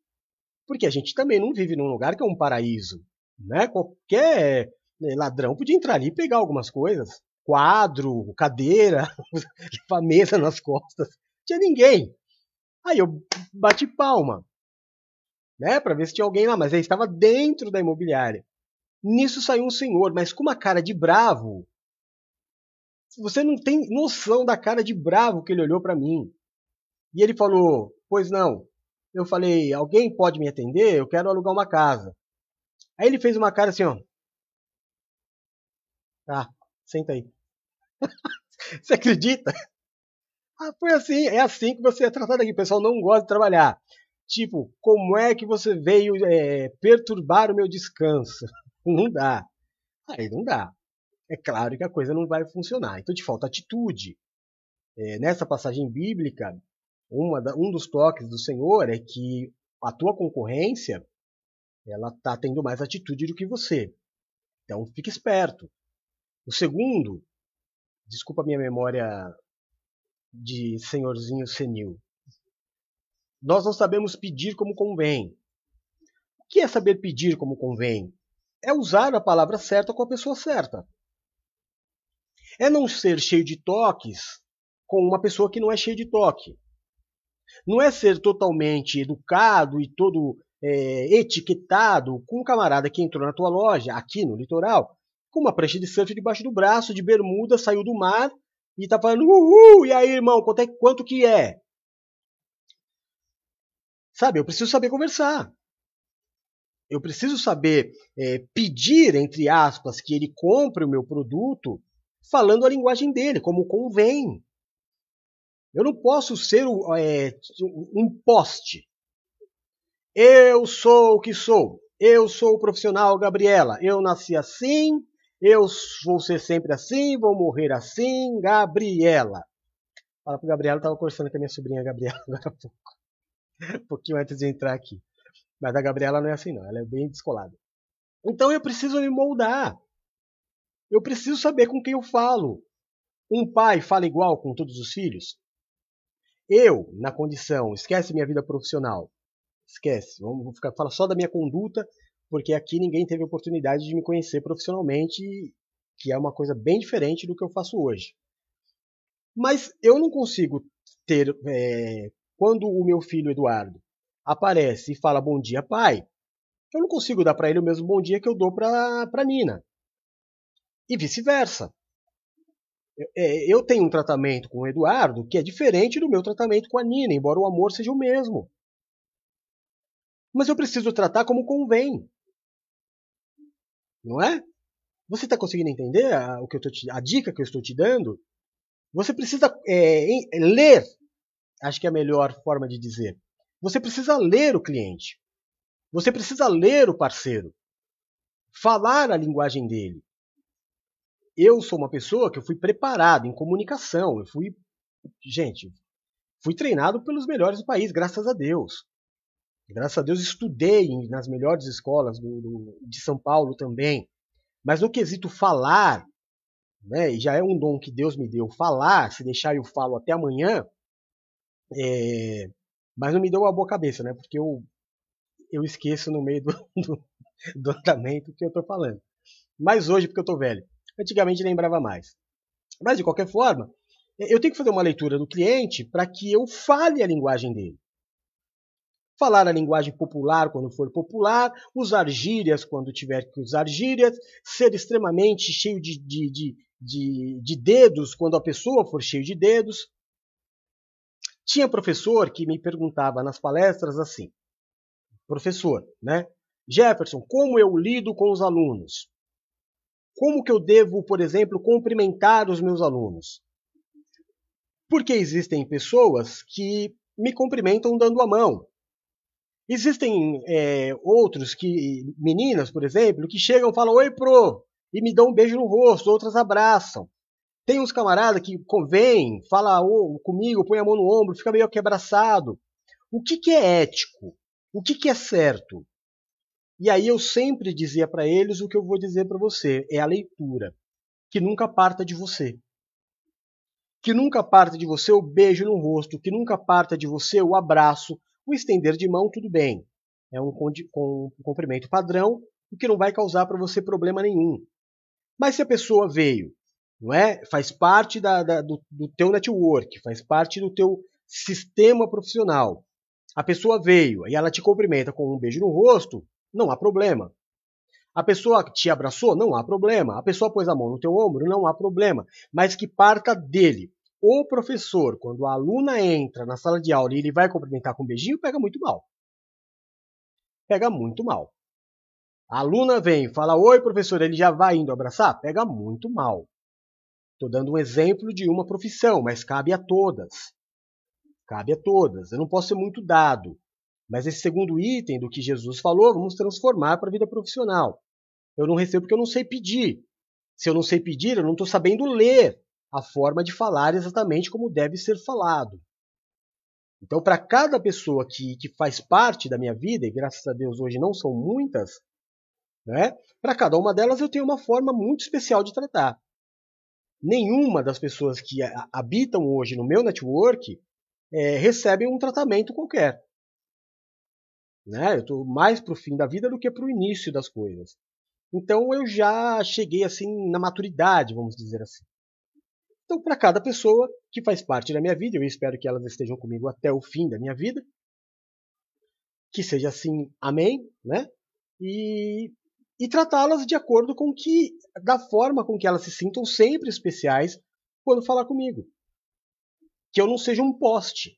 [0.74, 3.00] porque a gente também não vive num lugar que é um paraíso.
[3.38, 3.68] Né?
[3.68, 9.04] Qualquer né, ladrão podia entrar ali e pegar algumas coisas quadro, cadeira,
[9.92, 11.08] a mesa nas costas.
[11.10, 12.16] Não tinha ninguém.
[12.84, 13.22] Aí eu
[13.54, 14.44] bati palma,
[15.60, 18.44] né, para ver se tinha alguém lá, mas ele estava dentro da imobiliária.
[19.04, 21.68] Nisso saiu um senhor, mas com uma cara de bravo.
[23.20, 26.34] Você não tem noção da cara de bravo que ele olhou para mim.
[27.14, 28.66] E ele falou: Pois não.
[29.14, 30.96] Eu falei: Alguém pode me atender?
[30.96, 32.16] Eu quero alugar uma casa.
[33.00, 33.98] Aí ele fez uma cara assim: Ó.
[36.26, 36.50] Tá,
[36.86, 37.28] Senta aí.
[38.82, 39.52] você acredita?
[40.60, 42.52] Ah, foi assim, é assim que você é tratado aqui.
[42.52, 43.80] O pessoal não gosta de trabalhar.
[44.28, 48.46] Tipo, como é que você veio é, perturbar o meu descanso?
[48.86, 49.46] Não dá.
[50.10, 50.74] Aí não dá.
[51.30, 53.00] É claro que a coisa não vai funcionar.
[53.00, 54.18] Então te falta atitude.
[54.98, 56.54] É, nessa passagem bíblica,
[57.14, 61.06] um dos toques do Senhor é que a tua concorrência
[61.88, 63.94] ela está tendo mais atitude do que você.
[64.64, 65.70] Então fique esperto.
[66.46, 67.24] O segundo,
[68.08, 69.06] desculpa a minha memória
[70.34, 72.00] de senhorzinho senil.
[73.42, 75.38] Nós não sabemos pedir como convém.
[76.40, 78.14] O que é saber pedir como convém?
[78.64, 80.88] É usar a palavra certa com a pessoa certa.
[82.60, 84.42] É não ser cheio de toques
[84.88, 86.58] com uma pessoa que não é cheia de toque.
[87.66, 93.34] Não é ser totalmente educado e todo é, etiquetado com um camarada que entrou na
[93.34, 94.98] tua loja, aqui no litoral,
[95.30, 98.32] com uma prancha de surf debaixo do braço, de bermuda, saiu do mar
[98.78, 101.60] e tá falando, uhul, e aí, irmão, quanto, é, quanto que é?
[104.14, 105.52] Sabe, eu preciso saber conversar.
[106.90, 111.82] Eu preciso saber é, pedir, entre aspas, que ele compre o meu produto
[112.30, 114.44] falando a linguagem dele, como convém.
[115.74, 116.66] Eu não posso ser
[116.98, 117.40] é,
[117.96, 118.88] um poste.
[120.16, 121.82] Eu sou o que sou.
[122.00, 123.80] Eu sou o profissional Gabriela.
[123.82, 125.04] Eu nasci assim.
[125.42, 125.66] Eu
[126.06, 127.18] vou ser sempre assim.
[127.18, 128.40] Vou morrer assim.
[128.40, 129.44] Gabriela.
[130.24, 133.84] Fala pro Gabriela, eu estava conversando com a minha sobrinha Gabriela agora há pouco.
[133.84, 135.02] Um pouquinho antes de entrar aqui.
[135.60, 136.66] Mas a Gabriela não é assim, não.
[136.68, 137.54] Ela é bem descolada.
[138.26, 139.76] Então eu preciso me moldar.
[140.92, 142.64] Eu preciso saber com quem eu falo.
[143.32, 145.38] Um pai fala igual com todos os filhos?
[146.50, 149.10] Eu, na condição, esquece minha vida profissional.
[149.68, 150.22] Esquece.
[150.22, 151.88] Vamos ficar falar só da minha conduta,
[152.30, 155.22] porque aqui ninguém teve oportunidade de me conhecer profissionalmente,
[155.98, 158.14] que é uma coisa bem diferente do que eu faço hoje.
[159.36, 160.64] Mas eu não consigo
[161.06, 161.36] ter.
[161.48, 163.82] É, quando o meu filho Eduardo
[164.26, 166.06] aparece e fala bom dia, pai,
[166.74, 169.64] eu não consigo dar para ele o mesmo bom dia que eu dou para Nina
[170.90, 171.74] e vice-versa.
[173.16, 176.78] É, eu tenho um tratamento com o Eduardo que é diferente do meu tratamento com
[176.78, 178.50] a Nina, embora o amor seja o mesmo.
[180.32, 182.08] Mas eu preciso tratar como convém.
[184.04, 184.44] Não é?
[185.10, 187.76] Você está conseguindo entender a, o que eu te, a dica que eu estou te
[187.76, 188.20] dando?
[188.94, 190.84] Você precisa é, ler,
[191.64, 193.18] acho que é a melhor forma de dizer.
[193.62, 195.20] Você precisa ler o cliente.
[195.92, 197.54] Você precisa ler o parceiro.
[198.62, 200.04] Falar a linguagem dele
[201.36, 204.20] eu sou uma pessoa que eu fui preparado em comunicação.
[204.20, 204.56] Eu fui,
[205.24, 205.72] gente,
[206.44, 208.86] fui treinado pelos melhores do país, graças a Deus.
[209.70, 214.08] Graças a Deus estudei nas melhores escolas do, do, de São Paulo também.
[214.64, 216.06] Mas no quesito falar,
[216.84, 219.98] né, e já é um dom que Deus me deu, falar, se deixar eu falo
[219.98, 220.66] até amanhã,
[221.76, 222.50] é,
[222.96, 224.64] mas não me deu uma boa cabeça, né, porque eu,
[225.52, 227.04] eu esqueço no meio do, do,
[227.56, 229.02] do andamento que eu estou falando.
[229.58, 230.66] Mas hoje, porque eu estou velho.
[231.00, 232.16] Antigamente lembrava mais.
[232.82, 233.70] Mas, de qualquer forma,
[234.20, 237.80] eu tenho que fazer uma leitura do cliente para que eu fale a linguagem dele.
[239.18, 244.74] Falar a linguagem popular quando for popular, usar gírias quando tiver que usar gírias, ser
[244.74, 249.88] extremamente cheio de, de, de, de, de dedos quando a pessoa for cheio de dedos.
[251.46, 254.32] Tinha professor que me perguntava nas palestras assim:
[255.28, 256.28] professor, né?
[256.68, 259.10] Jefferson, como eu lido com os alunos?
[260.16, 263.42] Como que eu devo, por exemplo, cumprimentar os meus alunos?
[264.90, 268.66] Porque existem pessoas que me cumprimentam dando a mão.
[269.68, 275.14] Existem é, outros que, meninas, por exemplo, que chegam e falam oi pro e me
[275.14, 277.10] dão um beijo no rosto, outras abraçam.
[277.66, 281.70] Tem uns camaradas que convém, fala oh, comigo, põe a mão no ombro, fica meio
[281.70, 282.60] que abraçado.
[283.12, 284.36] O que, que é ético?
[284.74, 285.86] O que, que é certo?
[286.84, 290.00] E aí eu sempre dizia para eles o que eu vou dizer para você: é
[290.00, 290.76] a leitura.
[291.32, 292.60] Que nunca parta de você.
[294.02, 297.56] Que nunca parta de você o beijo no rosto, que nunca parta de você o
[297.56, 299.88] abraço, o estender de mão, tudo bem.
[300.30, 304.62] É um, um cumprimento padrão, o que não vai causar para você problema nenhum.
[305.40, 306.52] Mas se a pessoa veio,
[307.00, 307.46] não é?
[307.46, 312.84] Faz parte da, da, do, do teu network, faz parte do teu sistema profissional.
[313.34, 317.34] A pessoa veio e ela te cumprimenta com um beijo no rosto, não há problema.
[318.16, 320.20] A pessoa te abraçou, não há problema.
[320.20, 322.26] A pessoa pôs a mão no teu ombro, não há problema.
[322.52, 323.92] Mas que parta dele.
[324.22, 328.04] O professor, quando a aluna entra na sala de aula e ele vai cumprimentar com
[328.04, 329.04] um beijinho, pega muito mal.
[330.68, 331.52] Pega muito mal.
[332.50, 335.42] A aluna vem fala: Oi, professor, ele já vai indo abraçar?
[335.42, 336.48] Pega muito mal.
[337.34, 340.54] Estou dando um exemplo de uma profissão, mas cabe a todas.
[341.48, 342.32] Cabe a todas.
[342.32, 343.60] Eu não posso ser muito dado.
[344.10, 348.02] Mas esse segundo item do que Jesus falou, vamos transformar para a vida profissional.
[348.58, 350.04] Eu não recebo porque eu não sei pedir.
[350.56, 352.60] Se eu não sei pedir, eu não estou sabendo ler
[352.92, 355.82] a forma de falar exatamente como deve ser falado.
[357.02, 360.80] Então, para cada pessoa que, que faz parte da minha vida, e graças a Deus
[360.80, 362.00] hoje não são muitas,
[362.86, 366.18] né, para cada uma delas eu tenho uma forma muito especial de tratar.
[367.22, 368.58] Nenhuma das pessoas que
[368.92, 370.80] habitam hoje no meu network
[371.34, 373.22] é, recebem um tratamento qualquer.
[374.86, 375.16] Né?
[375.16, 377.98] Eu estou mais para o fim da vida do que para o início das coisas.
[378.54, 382.04] Então eu já cheguei assim na maturidade, vamos dizer assim.
[383.06, 386.38] Então, para cada pessoa que faz parte da minha vida, eu espero que elas estejam
[386.38, 387.84] comigo até o fim da minha vida,
[389.52, 391.28] que seja assim, amém, né?
[391.80, 392.52] E,
[393.00, 394.72] e tratá-las de acordo com que,
[395.04, 397.60] da forma com que elas se sintam sempre especiais
[398.04, 398.84] quando falar comigo.
[400.12, 401.38] Que eu não seja um poste,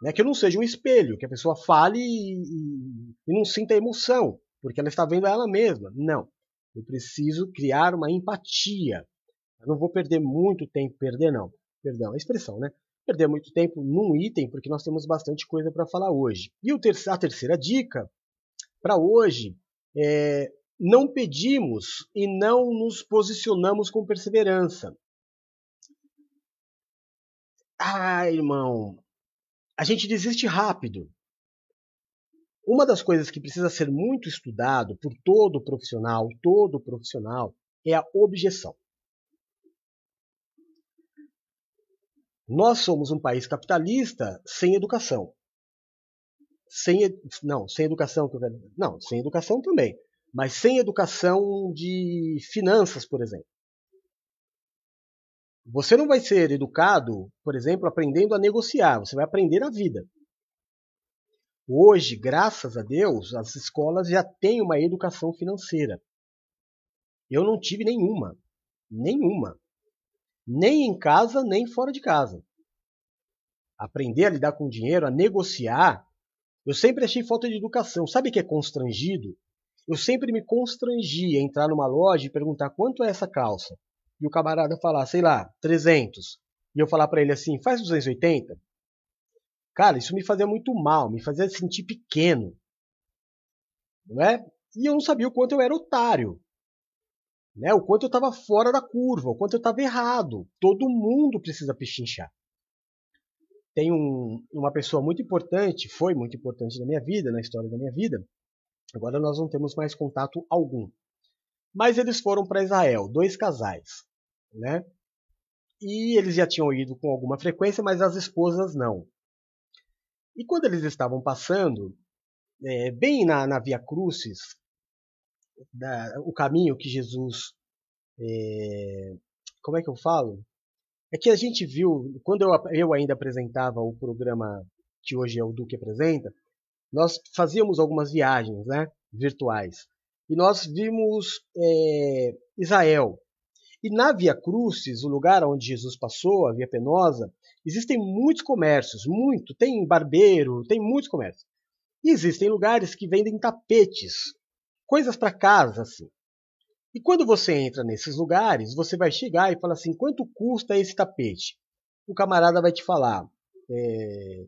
[0.00, 0.12] né?
[0.12, 3.74] que eu não seja um espelho, que a pessoa fale e, e, e não sinta
[3.74, 5.92] emoção, porque ela está vendo ela mesma.
[5.94, 6.28] Não.
[6.74, 9.06] Eu preciso criar uma empatia.
[9.60, 12.70] Eu não vou perder muito tempo, perder não, perdão, a expressão, né?
[13.04, 16.50] Perder muito tempo num item, porque nós temos bastante coisa para falar hoje.
[16.62, 18.08] E a terceira dica
[18.80, 19.56] para hoje
[19.96, 20.50] é
[20.82, 24.96] não pedimos e não nos posicionamos com perseverança.
[27.78, 28.98] Ah, irmão,
[29.80, 31.10] a gente desiste rápido.
[32.66, 37.56] Uma das coisas que precisa ser muito estudado por todo profissional, todo profissional,
[37.86, 38.76] é a objeção.
[42.46, 45.32] Nós somos um país capitalista sem educação.
[46.68, 48.30] Sem, não, sem educação,
[48.76, 49.98] não, sem educação também,
[50.30, 53.46] mas sem educação de finanças, por exemplo.
[55.72, 60.04] Você não vai ser educado, por exemplo, aprendendo a negociar, você vai aprender na vida.
[61.68, 66.02] Hoje, graças a Deus, as escolas já têm uma educação financeira.
[67.30, 68.36] Eu não tive nenhuma.
[68.90, 69.56] Nenhuma.
[70.44, 72.44] Nem em casa, nem fora de casa.
[73.78, 76.04] Aprender a lidar com dinheiro, a negociar.
[76.66, 78.08] Eu sempre achei falta de educação.
[78.08, 79.36] Sabe o que é constrangido?
[79.86, 83.78] Eu sempre me constrangia a entrar numa loja e perguntar quanto é essa calça.
[84.20, 86.38] E o camarada falar, sei lá, 300.
[86.74, 88.58] E eu falar para ele assim, faz 280.
[89.74, 92.56] Cara, isso me fazia muito mal, me fazia sentir pequeno.
[94.06, 94.44] Não é?
[94.76, 96.40] E eu não sabia o quanto eu era otário.
[97.56, 97.72] Né?
[97.72, 100.46] O quanto eu estava fora da curva, o quanto eu estava errado.
[100.60, 102.30] Todo mundo precisa pechinchar.
[103.74, 107.78] Tem um, uma pessoa muito importante, foi muito importante na minha vida, na história da
[107.78, 108.22] minha vida.
[108.94, 110.90] Agora nós não temos mais contato algum.
[111.72, 114.04] Mas eles foram para Israel, dois casais.
[114.52, 114.84] Né?
[115.80, 119.06] E eles já tinham ido com alguma frequência, mas as esposas não.
[120.36, 121.96] E quando eles estavam passando,
[122.64, 124.56] é, bem na, na Via Crucis,
[125.72, 127.52] da, o caminho que Jesus.
[128.18, 129.16] É,
[129.62, 130.42] como é que eu falo?
[131.12, 134.64] É que a gente viu, quando eu, eu ainda apresentava o programa
[135.02, 136.32] que hoje é o Duque Apresenta,
[136.92, 139.86] nós fazíamos algumas viagens né, virtuais.
[140.28, 143.18] E nós vimos é, Israel.
[143.82, 147.32] E na Via Crucis, o lugar onde Jesus passou, a Via Penosa,
[147.64, 149.54] Existem muitos comércios, muito.
[149.54, 151.44] Tem barbeiro, tem muitos comércios.
[152.02, 154.34] E existem lugares que vendem tapetes,
[154.86, 156.08] coisas para casa, assim.
[156.94, 160.94] E quando você entra nesses lugares, você vai chegar e falar assim: quanto custa esse
[160.94, 161.58] tapete?
[162.06, 163.28] O camarada vai te falar:
[163.70, 164.46] é,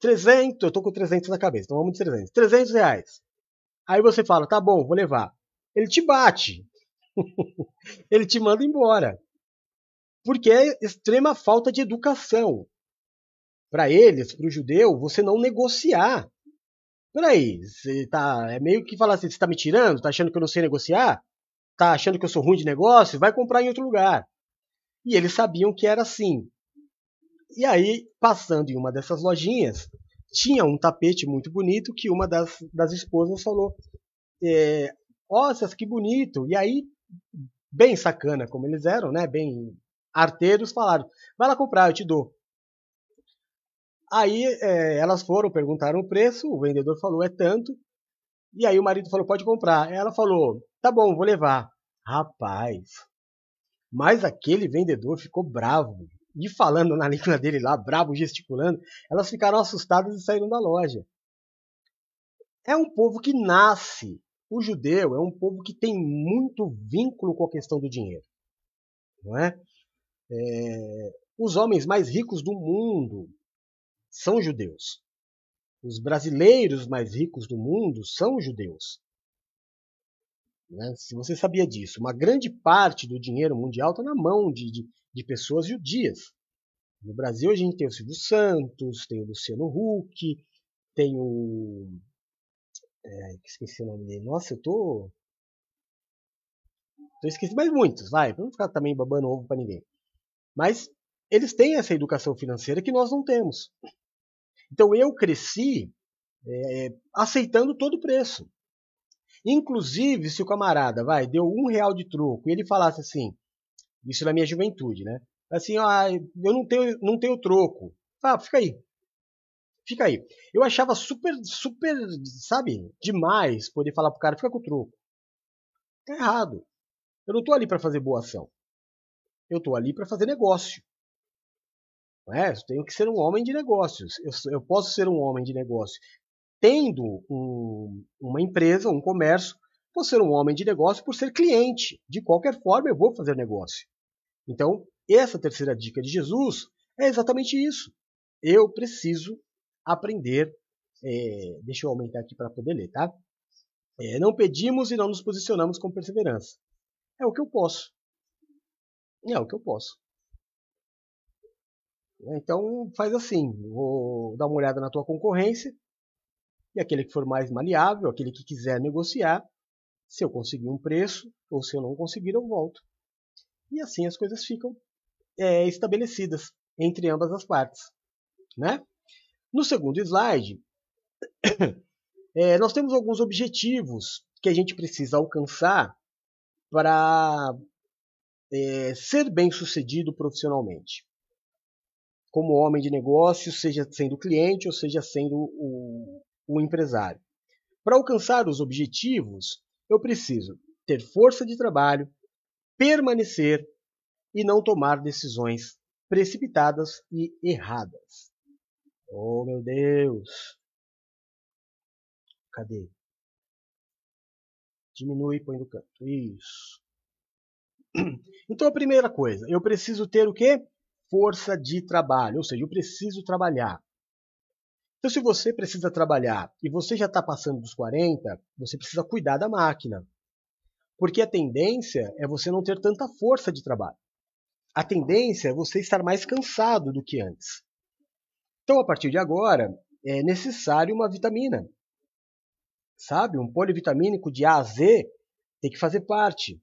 [0.00, 2.30] 300, eu estou com 300 na cabeça, então vamos de 300.
[2.30, 3.20] 300 reais.
[3.86, 5.34] Aí você fala: tá bom, vou levar.
[5.74, 6.64] Ele te bate.
[8.10, 9.18] ele te manda embora
[10.24, 12.66] porque é extrema falta de educação.
[13.70, 16.26] Para eles, para o judeu, você não negociar.
[17.12, 19.96] Peraí, você tá, é meio que falar assim, você está me tirando?
[19.96, 21.22] Está achando que eu não sei negociar?
[21.72, 23.18] Está achando que eu sou ruim de negócio?
[23.18, 24.24] Vai comprar em outro lugar.
[25.04, 26.48] E eles sabiam que era assim.
[27.56, 29.88] E aí, passando em uma dessas lojinhas,
[30.32, 33.76] tinha um tapete muito bonito que uma das, das esposas falou:
[34.42, 34.90] é,
[35.30, 36.46] Nossa, que bonito!
[36.48, 36.84] E aí,
[37.70, 39.26] bem sacana como eles eram, né?
[39.26, 39.76] Bem
[40.12, 42.34] arteiros falaram: vai lá comprar, eu te dou.
[44.12, 47.76] Aí é, elas foram, perguntaram o preço, o vendedor falou: é tanto.
[48.54, 49.92] E aí o marido falou: pode comprar.
[49.92, 51.68] Ela falou: tá bom, vou levar.
[52.06, 52.90] Rapaz,
[53.94, 56.08] mas aquele vendedor ficou bravo.
[56.36, 61.06] E falando na língua dele lá, bravo, gesticulando, elas ficaram assustadas e saíram da loja.
[62.66, 64.20] É um povo que nasce.
[64.50, 68.24] O judeu é um povo que tem muito vínculo com a questão do dinheiro.
[69.22, 69.58] Não é?
[70.30, 73.28] É, os homens mais ricos do mundo
[74.10, 75.02] são judeus.
[75.82, 79.00] Os brasileiros mais ricos do mundo são judeus.
[80.70, 80.94] Né?
[80.96, 84.88] Se você sabia disso, uma grande parte do dinheiro mundial está na mão de, de,
[85.12, 86.32] de, pessoas judias.
[87.02, 90.36] No Brasil a gente tem o Silvio Santos, tem o Luciano Huck,
[90.94, 91.88] tem o.
[93.04, 94.24] É, esqueci o nome dele.
[94.24, 95.10] Nossa, eu tô.
[97.20, 99.82] Tô esquecendo, mas muitos, vai, para não ficar também babando ovo para ninguém.
[100.56, 100.88] Mas
[101.30, 103.70] eles têm essa educação financeira que nós não temos.
[104.72, 105.92] Então eu cresci
[106.46, 108.48] é, aceitando todo o preço.
[109.44, 113.36] Inclusive, se o camarada vai deu um real de troco e ele falasse assim,
[114.06, 115.20] isso na minha juventude, né?
[115.50, 117.94] Assim, ah, eu não tenho, não tenho troco.
[118.22, 118.78] Ah, fica aí.
[119.86, 120.24] Fica aí.
[120.52, 121.94] Eu achava super, super,
[122.46, 124.92] sabe, demais poder falar pro cara, fica com o troco.
[126.06, 126.64] Tá errado.
[127.26, 128.50] Eu não tô ali para fazer boa ação.
[129.50, 130.82] Eu tô ali para fazer negócio.
[132.32, 132.50] É?
[132.50, 134.18] Eu tenho que ser um homem de negócios.
[134.20, 136.00] Eu, eu posso ser um homem de negócio
[136.64, 139.54] tendo um, uma empresa, um comércio,
[139.92, 142.00] posso ser um homem de negócio por ser cliente.
[142.08, 143.86] De qualquer forma, eu vou fazer negócio.
[144.48, 146.64] Então, essa terceira dica de Jesus
[146.98, 147.92] é exatamente isso.
[148.42, 149.38] Eu preciso
[149.84, 150.54] aprender.
[151.04, 153.12] É, deixa eu aumentar aqui para poder ler, tá?
[153.98, 156.56] É, não pedimos e não nos posicionamos com perseverança.
[157.20, 157.92] É o que eu posso.
[159.26, 159.98] É o que eu posso.
[162.36, 165.74] Então faz assim, vou dar uma olhada na tua concorrência
[166.74, 169.44] e aquele que for mais maleável, aquele que quiser negociar,
[170.08, 172.80] se eu conseguir um preço ou se eu não conseguir eu volto.
[173.70, 174.76] E assim as coisas ficam
[175.38, 177.80] é, estabelecidas entre ambas as partes,
[178.56, 178.80] né?
[179.54, 180.60] No segundo slide,
[182.34, 185.96] é, nós temos alguns objetivos que a gente precisa alcançar
[186.68, 187.54] para
[188.52, 191.06] é, ser bem sucedido profissionalmente.
[192.32, 197.20] Como homem de negócios, seja sendo cliente ou seja sendo o, o empresário.
[197.84, 202.12] Para alcançar os objetivos, eu preciso ter força de trabalho,
[202.76, 203.64] permanecer
[204.34, 205.78] e não tomar decisões
[206.08, 208.33] precipitadas e erradas.
[209.16, 210.58] Oh, meu Deus!
[212.52, 212.90] Cadê?
[214.92, 215.86] Diminui e põe no canto.
[216.00, 216.80] Isso.
[218.50, 220.62] Então, a primeira coisa, eu preciso ter o quê?
[221.08, 223.82] Força de trabalho, ou seja, eu preciso trabalhar.
[224.98, 229.38] Então, se você precisa trabalhar e você já está passando dos 40, você precisa cuidar
[229.38, 230.06] da máquina.
[230.98, 233.96] Porque a tendência é você não ter tanta força de trabalho.
[234.74, 237.63] A tendência é você estar mais cansado do que antes.
[238.64, 241.68] Então, a partir de agora, é necessário uma vitamina.
[242.96, 243.38] Sabe?
[243.38, 245.06] Um polivitamínico de A a Z
[245.60, 246.60] tem que fazer parte.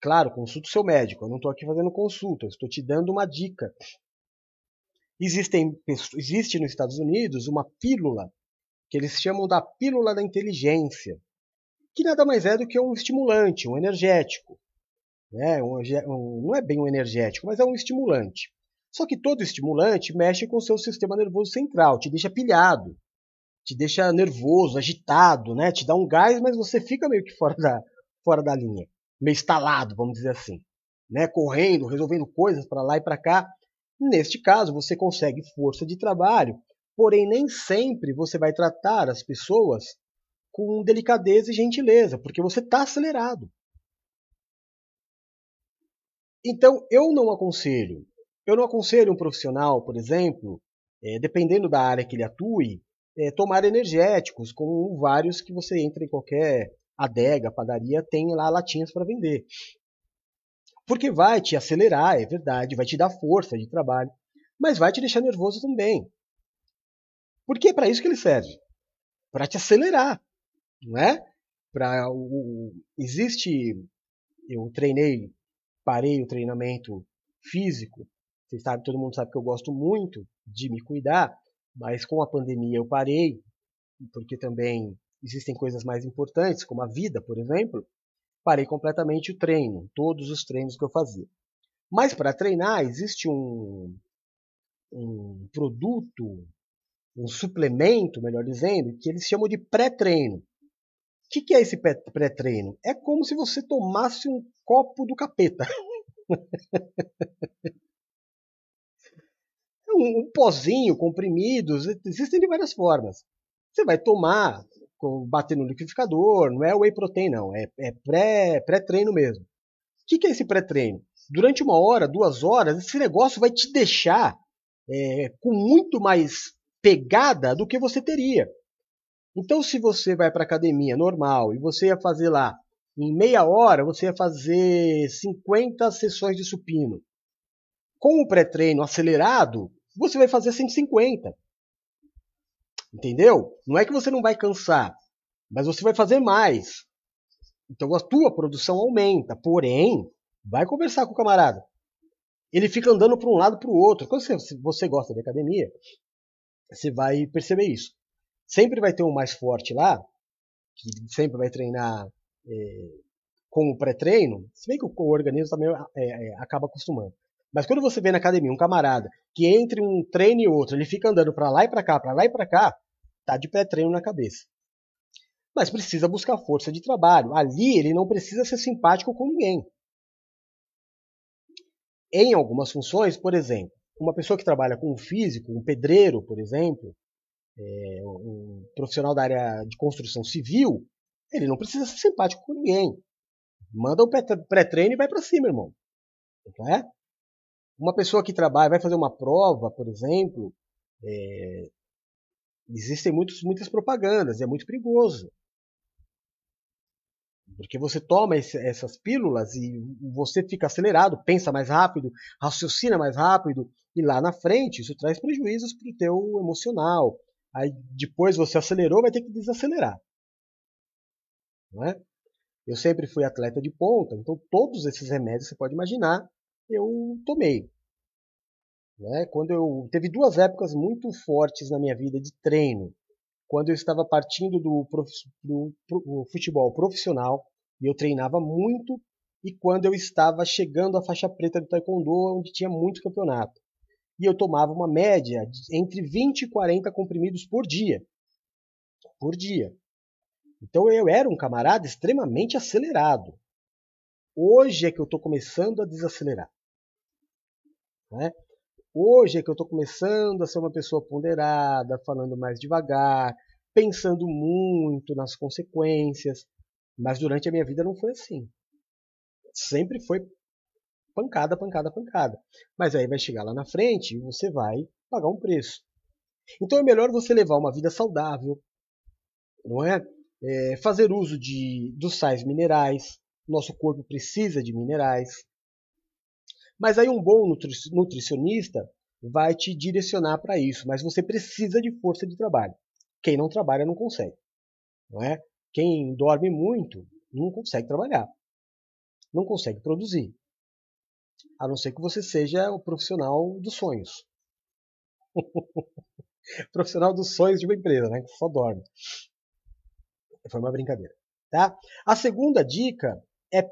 [0.00, 1.24] Claro, consulte o seu médico.
[1.24, 3.74] Eu não estou aqui fazendo consulta, estou te dando uma dica.
[5.18, 8.30] Existem, existe nos Estados Unidos uma pílula
[8.90, 11.18] que eles chamam da pílula da inteligência,
[11.94, 14.60] que nada mais é do que um estimulante, um energético.
[15.32, 15.62] Né?
[15.62, 18.52] Um, um, não é bem um energético, mas é um estimulante.
[18.96, 22.96] Só que todo estimulante mexe com o seu sistema nervoso central, te deixa pilhado,
[23.62, 25.70] te deixa nervoso, agitado, né?
[25.70, 27.78] te dá um gás, mas você fica meio que fora da,
[28.24, 28.88] fora da linha,
[29.20, 30.62] meio instalado, vamos dizer assim.
[31.10, 31.28] Né?
[31.28, 33.46] Correndo, resolvendo coisas para lá e para cá.
[34.00, 36.58] Neste caso, você consegue força de trabalho,
[36.96, 39.84] porém nem sempre você vai tratar as pessoas
[40.50, 43.46] com delicadeza e gentileza, porque você está acelerado.
[46.42, 48.06] Então, eu não aconselho
[48.46, 50.60] eu não aconselho um profissional, por exemplo,
[51.02, 52.82] é, dependendo da área que ele atue,
[53.18, 58.92] é, tomar energéticos, como vários que você entra em qualquer adega, padaria, tem lá latinhas
[58.92, 59.44] para vender.
[60.86, 64.10] Porque vai te acelerar, é verdade, vai te dar força de trabalho,
[64.58, 66.08] mas vai te deixar nervoso também.
[67.44, 68.48] Porque é para isso que ele serve
[69.36, 70.18] para te acelerar,
[70.82, 71.22] não é?
[71.70, 73.76] Para o, existe
[74.48, 75.30] eu treinei,
[75.84, 77.06] parei o treinamento
[77.42, 78.08] físico
[78.48, 81.36] vocês sabem, todo mundo sabe que eu gosto muito de me cuidar,
[81.74, 83.40] mas com a pandemia eu parei,
[84.12, 87.84] porque também existem coisas mais importantes, como a vida, por exemplo.
[88.44, 91.26] Parei completamente o treino, todos os treinos que eu fazia.
[91.90, 93.96] Mas para treinar existe um,
[94.92, 96.46] um produto,
[97.16, 100.36] um suplemento, melhor dizendo, que eles chamam de pré-treino.
[100.36, 100.42] O
[101.28, 102.78] que, que é esse pré-treino?
[102.84, 105.66] É como se você tomasse um copo do capeta.
[109.96, 113.24] um, um pozinho, comprimidos, existem de várias formas.
[113.72, 114.64] Você vai tomar,
[115.28, 119.42] bater no liquidificador, não é whey protein não, é, é pré-treino pré mesmo.
[119.42, 121.02] O que, que é esse pré-treino?
[121.28, 124.36] Durante uma hora, duas horas, esse negócio vai te deixar
[124.88, 128.48] é, com muito mais pegada do que você teria.
[129.36, 132.54] Então, se você vai para academia normal e você ia fazer lá
[132.96, 137.02] em meia hora, você ia fazer 50 sessões de supino.
[137.98, 141.36] Com o pré-treino acelerado, você vai fazer 150.
[142.92, 143.52] Entendeu?
[143.66, 144.94] Não é que você não vai cansar,
[145.50, 146.86] mas você vai fazer mais.
[147.70, 149.36] Então a tua produção aumenta.
[149.36, 150.08] Porém,
[150.44, 151.62] vai conversar com o camarada.
[152.52, 154.06] Ele fica andando para um lado para o outro.
[154.06, 155.70] Quando você, você gosta de academia,
[156.70, 157.92] você vai perceber isso.
[158.46, 160.00] Sempre vai ter um mais forte lá,
[160.74, 162.06] que sempre vai treinar
[162.46, 162.88] é,
[163.50, 164.48] com o pré-treino.
[164.54, 167.12] Se bem que o, organismo também é, é, acaba acostumando.
[167.56, 170.84] Mas quando você vê na academia um camarada que entre um treino e outro, ele
[170.84, 172.76] fica andando para lá e para cá, para lá e para cá,
[173.24, 174.44] tá de pré-treino na cabeça.
[175.54, 177.34] Mas precisa buscar força de trabalho.
[177.34, 179.64] Ali ele não precisa ser simpático com ninguém.
[182.12, 186.38] Em algumas funções, por exemplo, uma pessoa que trabalha com o físico, um pedreiro, por
[186.38, 186.94] exemplo,
[187.58, 190.86] é, um profissional da área de construção civil,
[191.32, 192.94] ele não precisa ser simpático com ninguém.
[193.72, 194.10] Manda o
[194.46, 195.72] pré-treino e vai para cima, irmão.
[196.58, 196.84] Não é?
[197.78, 200.52] Uma pessoa que trabalha, vai fazer uma prova, por exemplo,
[201.04, 201.70] é,
[202.70, 205.30] existem muitos, muitas propagandas, é muito perigoso.
[207.56, 212.10] Porque você toma esse, essas pílulas e você fica acelerado, pensa mais rápido,
[212.40, 217.18] raciocina mais rápido, e lá na frente isso traz prejuízos para o teu emocional.
[217.54, 219.98] Aí depois você acelerou, vai ter que desacelerar.
[221.72, 221.98] Não é?
[222.66, 226.28] Eu sempre fui atleta de ponta, então todos esses remédios você pode imaginar
[226.68, 227.70] eu tomei.
[228.98, 229.26] Né?
[229.26, 232.94] Quando eu teve duas épocas muito fortes na minha vida de treino,
[233.46, 235.10] quando eu estava partindo do, prof,
[235.42, 237.44] do, do futebol profissional
[237.80, 239.00] e eu treinava muito,
[239.44, 243.60] e quando eu estava chegando à faixa preta do taekwondo, onde tinha muito campeonato.
[244.18, 248.02] E eu tomava uma média de entre 20 e 40 comprimidos por dia.
[249.20, 249.72] Por dia.
[250.60, 253.38] Então eu era um camarada extremamente acelerado.
[254.34, 256.50] Hoje é que eu estou começando a desacelerar.
[258.10, 258.30] Né?
[258.94, 263.34] Hoje é que eu estou começando a ser uma pessoa ponderada, falando mais devagar,
[263.74, 266.46] pensando muito nas consequências.
[266.98, 268.48] Mas durante a minha vida não foi assim.
[269.52, 270.20] Sempre foi
[271.14, 272.38] pancada, pancada, pancada.
[272.78, 274.76] Mas aí vai chegar lá na frente e você vai
[275.10, 275.82] pagar um preço.
[276.62, 278.60] Então é melhor você levar uma vida saudável,
[279.64, 280.00] não é?
[280.42, 283.18] é fazer uso de, dos sais minerais.
[283.48, 285.44] Nosso corpo precisa de minerais.
[286.78, 287.56] Mas aí um bom
[287.92, 288.88] nutricionista
[289.22, 292.74] vai te direcionar para isso, mas você precisa de força de trabalho.
[293.22, 294.36] Quem não trabalha não consegue,
[295.10, 295.42] não é?
[295.72, 298.28] Quem dorme muito não consegue trabalhar,
[299.32, 300.34] não consegue produzir,
[301.58, 304.26] a não ser que você seja o profissional dos sonhos,
[306.72, 308.20] profissional dos sonhos de uma empresa, né?
[308.20, 308.82] Que só dorme.
[310.48, 311.14] Foi uma brincadeira,
[311.50, 311.76] tá?
[312.06, 313.20] A segunda dica
[313.52, 313.62] é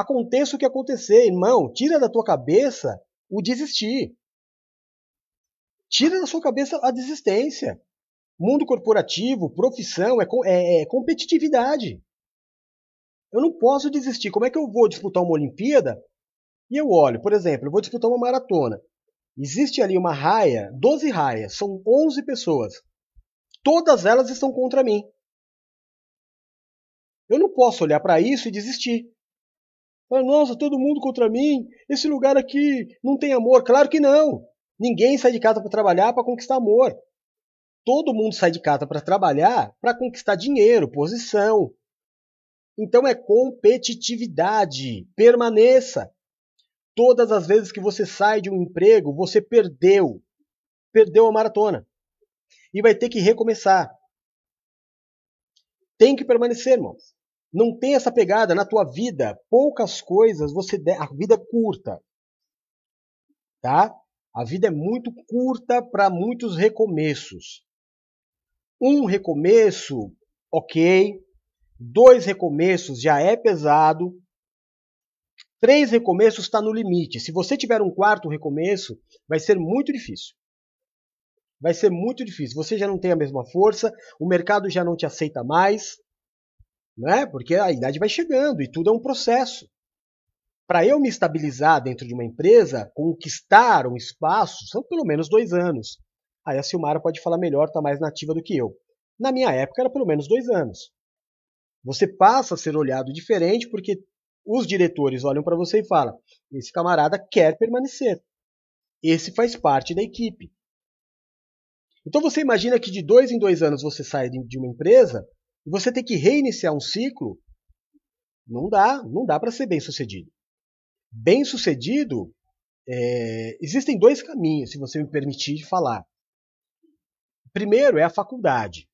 [0.00, 4.16] aconteça o que acontecer, irmão, tira da tua cabeça o desistir.
[5.88, 7.80] Tira da sua cabeça a desistência.
[8.38, 12.02] Mundo corporativo, profissão, é, é, é competitividade.
[13.32, 14.30] Eu não posso desistir.
[14.30, 16.02] Como é que eu vou disputar uma Olimpíada?
[16.70, 18.80] E eu olho, por exemplo, eu vou disputar uma maratona.
[19.36, 22.74] Existe ali uma raia, 12 raias, são 11 pessoas.
[23.62, 25.02] Todas elas estão contra mim.
[27.28, 29.06] Eu não posso olhar para isso e desistir.
[30.10, 31.68] Nossa, todo mundo contra mim.
[31.88, 33.62] Esse lugar aqui não tem amor.
[33.62, 34.44] Claro que não.
[34.78, 36.96] Ninguém sai de casa para trabalhar para conquistar amor.
[37.84, 41.72] Todo mundo sai de casa para trabalhar para conquistar dinheiro, posição.
[42.76, 45.06] Então é competitividade.
[45.14, 46.12] Permaneça.
[46.94, 50.22] Todas as vezes que você sai de um emprego, você perdeu.
[50.92, 51.86] Perdeu a maratona.
[52.74, 53.90] E vai ter que recomeçar.
[55.96, 57.14] Tem que permanecer, irmãos.
[57.52, 59.38] Não tem essa pegada na tua vida.
[59.48, 60.92] Poucas coisas você de...
[60.92, 62.00] a vida é curta.
[63.60, 63.94] Tá?
[64.34, 67.64] A vida é muito curta para muitos recomeços.
[68.80, 70.14] Um recomeço,
[70.50, 71.20] ok.
[71.78, 74.16] Dois recomeços já é pesado.
[75.60, 77.20] Três recomeços está no limite.
[77.20, 78.98] Se você tiver um quarto recomeço,
[79.28, 80.34] vai ser muito difícil.
[81.60, 82.54] Vai ser muito difícil.
[82.54, 85.98] Você já não tem a mesma força, o mercado já não te aceita mais
[87.00, 87.26] né?
[87.26, 89.68] Porque a idade vai chegando e tudo é um processo.
[90.66, 95.52] Para eu me estabilizar dentro de uma empresa, conquistar um espaço, são pelo menos dois
[95.52, 95.98] anos.
[96.46, 98.76] Aí a Silmara pode falar melhor, está mais nativa do que eu.
[99.18, 100.92] Na minha época era pelo menos dois anos.
[101.82, 104.00] Você passa a ser olhado diferente porque
[104.44, 106.18] os diretores olham para você e falam:
[106.52, 108.22] esse camarada quer permanecer.
[109.02, 110.52] Esse faz parte da equipe.
[112.06, 115.26] Então você imagina que de dois em dois anos você sai de uma empresa
[115.66, 117.38] e você tem que reiniciar um ciclo,
[118.46, 120.30] não dá, não dá para ser bem sucedido.
[121.10, 122.34] Bem sucedido,
[122.88, 126.04] é, existem dois caminhos, se você me permitir falar.
[127.52, 128.88] Primeiro é a faculdade.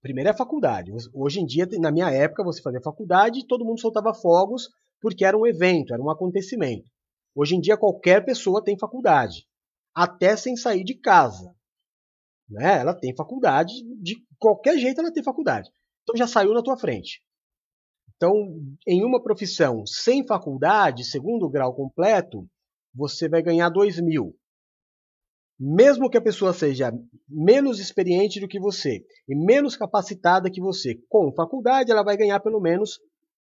[0.00, 0.92] Primeiro é a faculdade.
[1.12, 4.68] Hoje em dia, na minha época, você fazia faculdade e todo mundo soltava fogos
[5.00, 6.88] porque era um evento, era um acontecimento.
[7.34, 9.46] Hoje em dia, qualquer pessoa tem faculdade,
[9.94, 11.54] até sem sair de casa.
[12.52, 12.80] Né?
[12.80, 15.70] Ela tem faculdade, de qualquer jeito ela tem faculdade.
[16.02, 17.22] Então já saiu na tua frente.
[18.14, 18.34] Então,
[18.86, 22.46] em uma profissão sem faculdade, segundo grau completo,
[22.94, 24.36] você vai ganhar 2 mil.
[25.58, 26.92] Mesmo que a pessoa seja
[27.28, 32.38] menos experiente do que você e menos capacitada que você, com faculdade, ela vai ganhar
[32.40, 33.00] pelo menos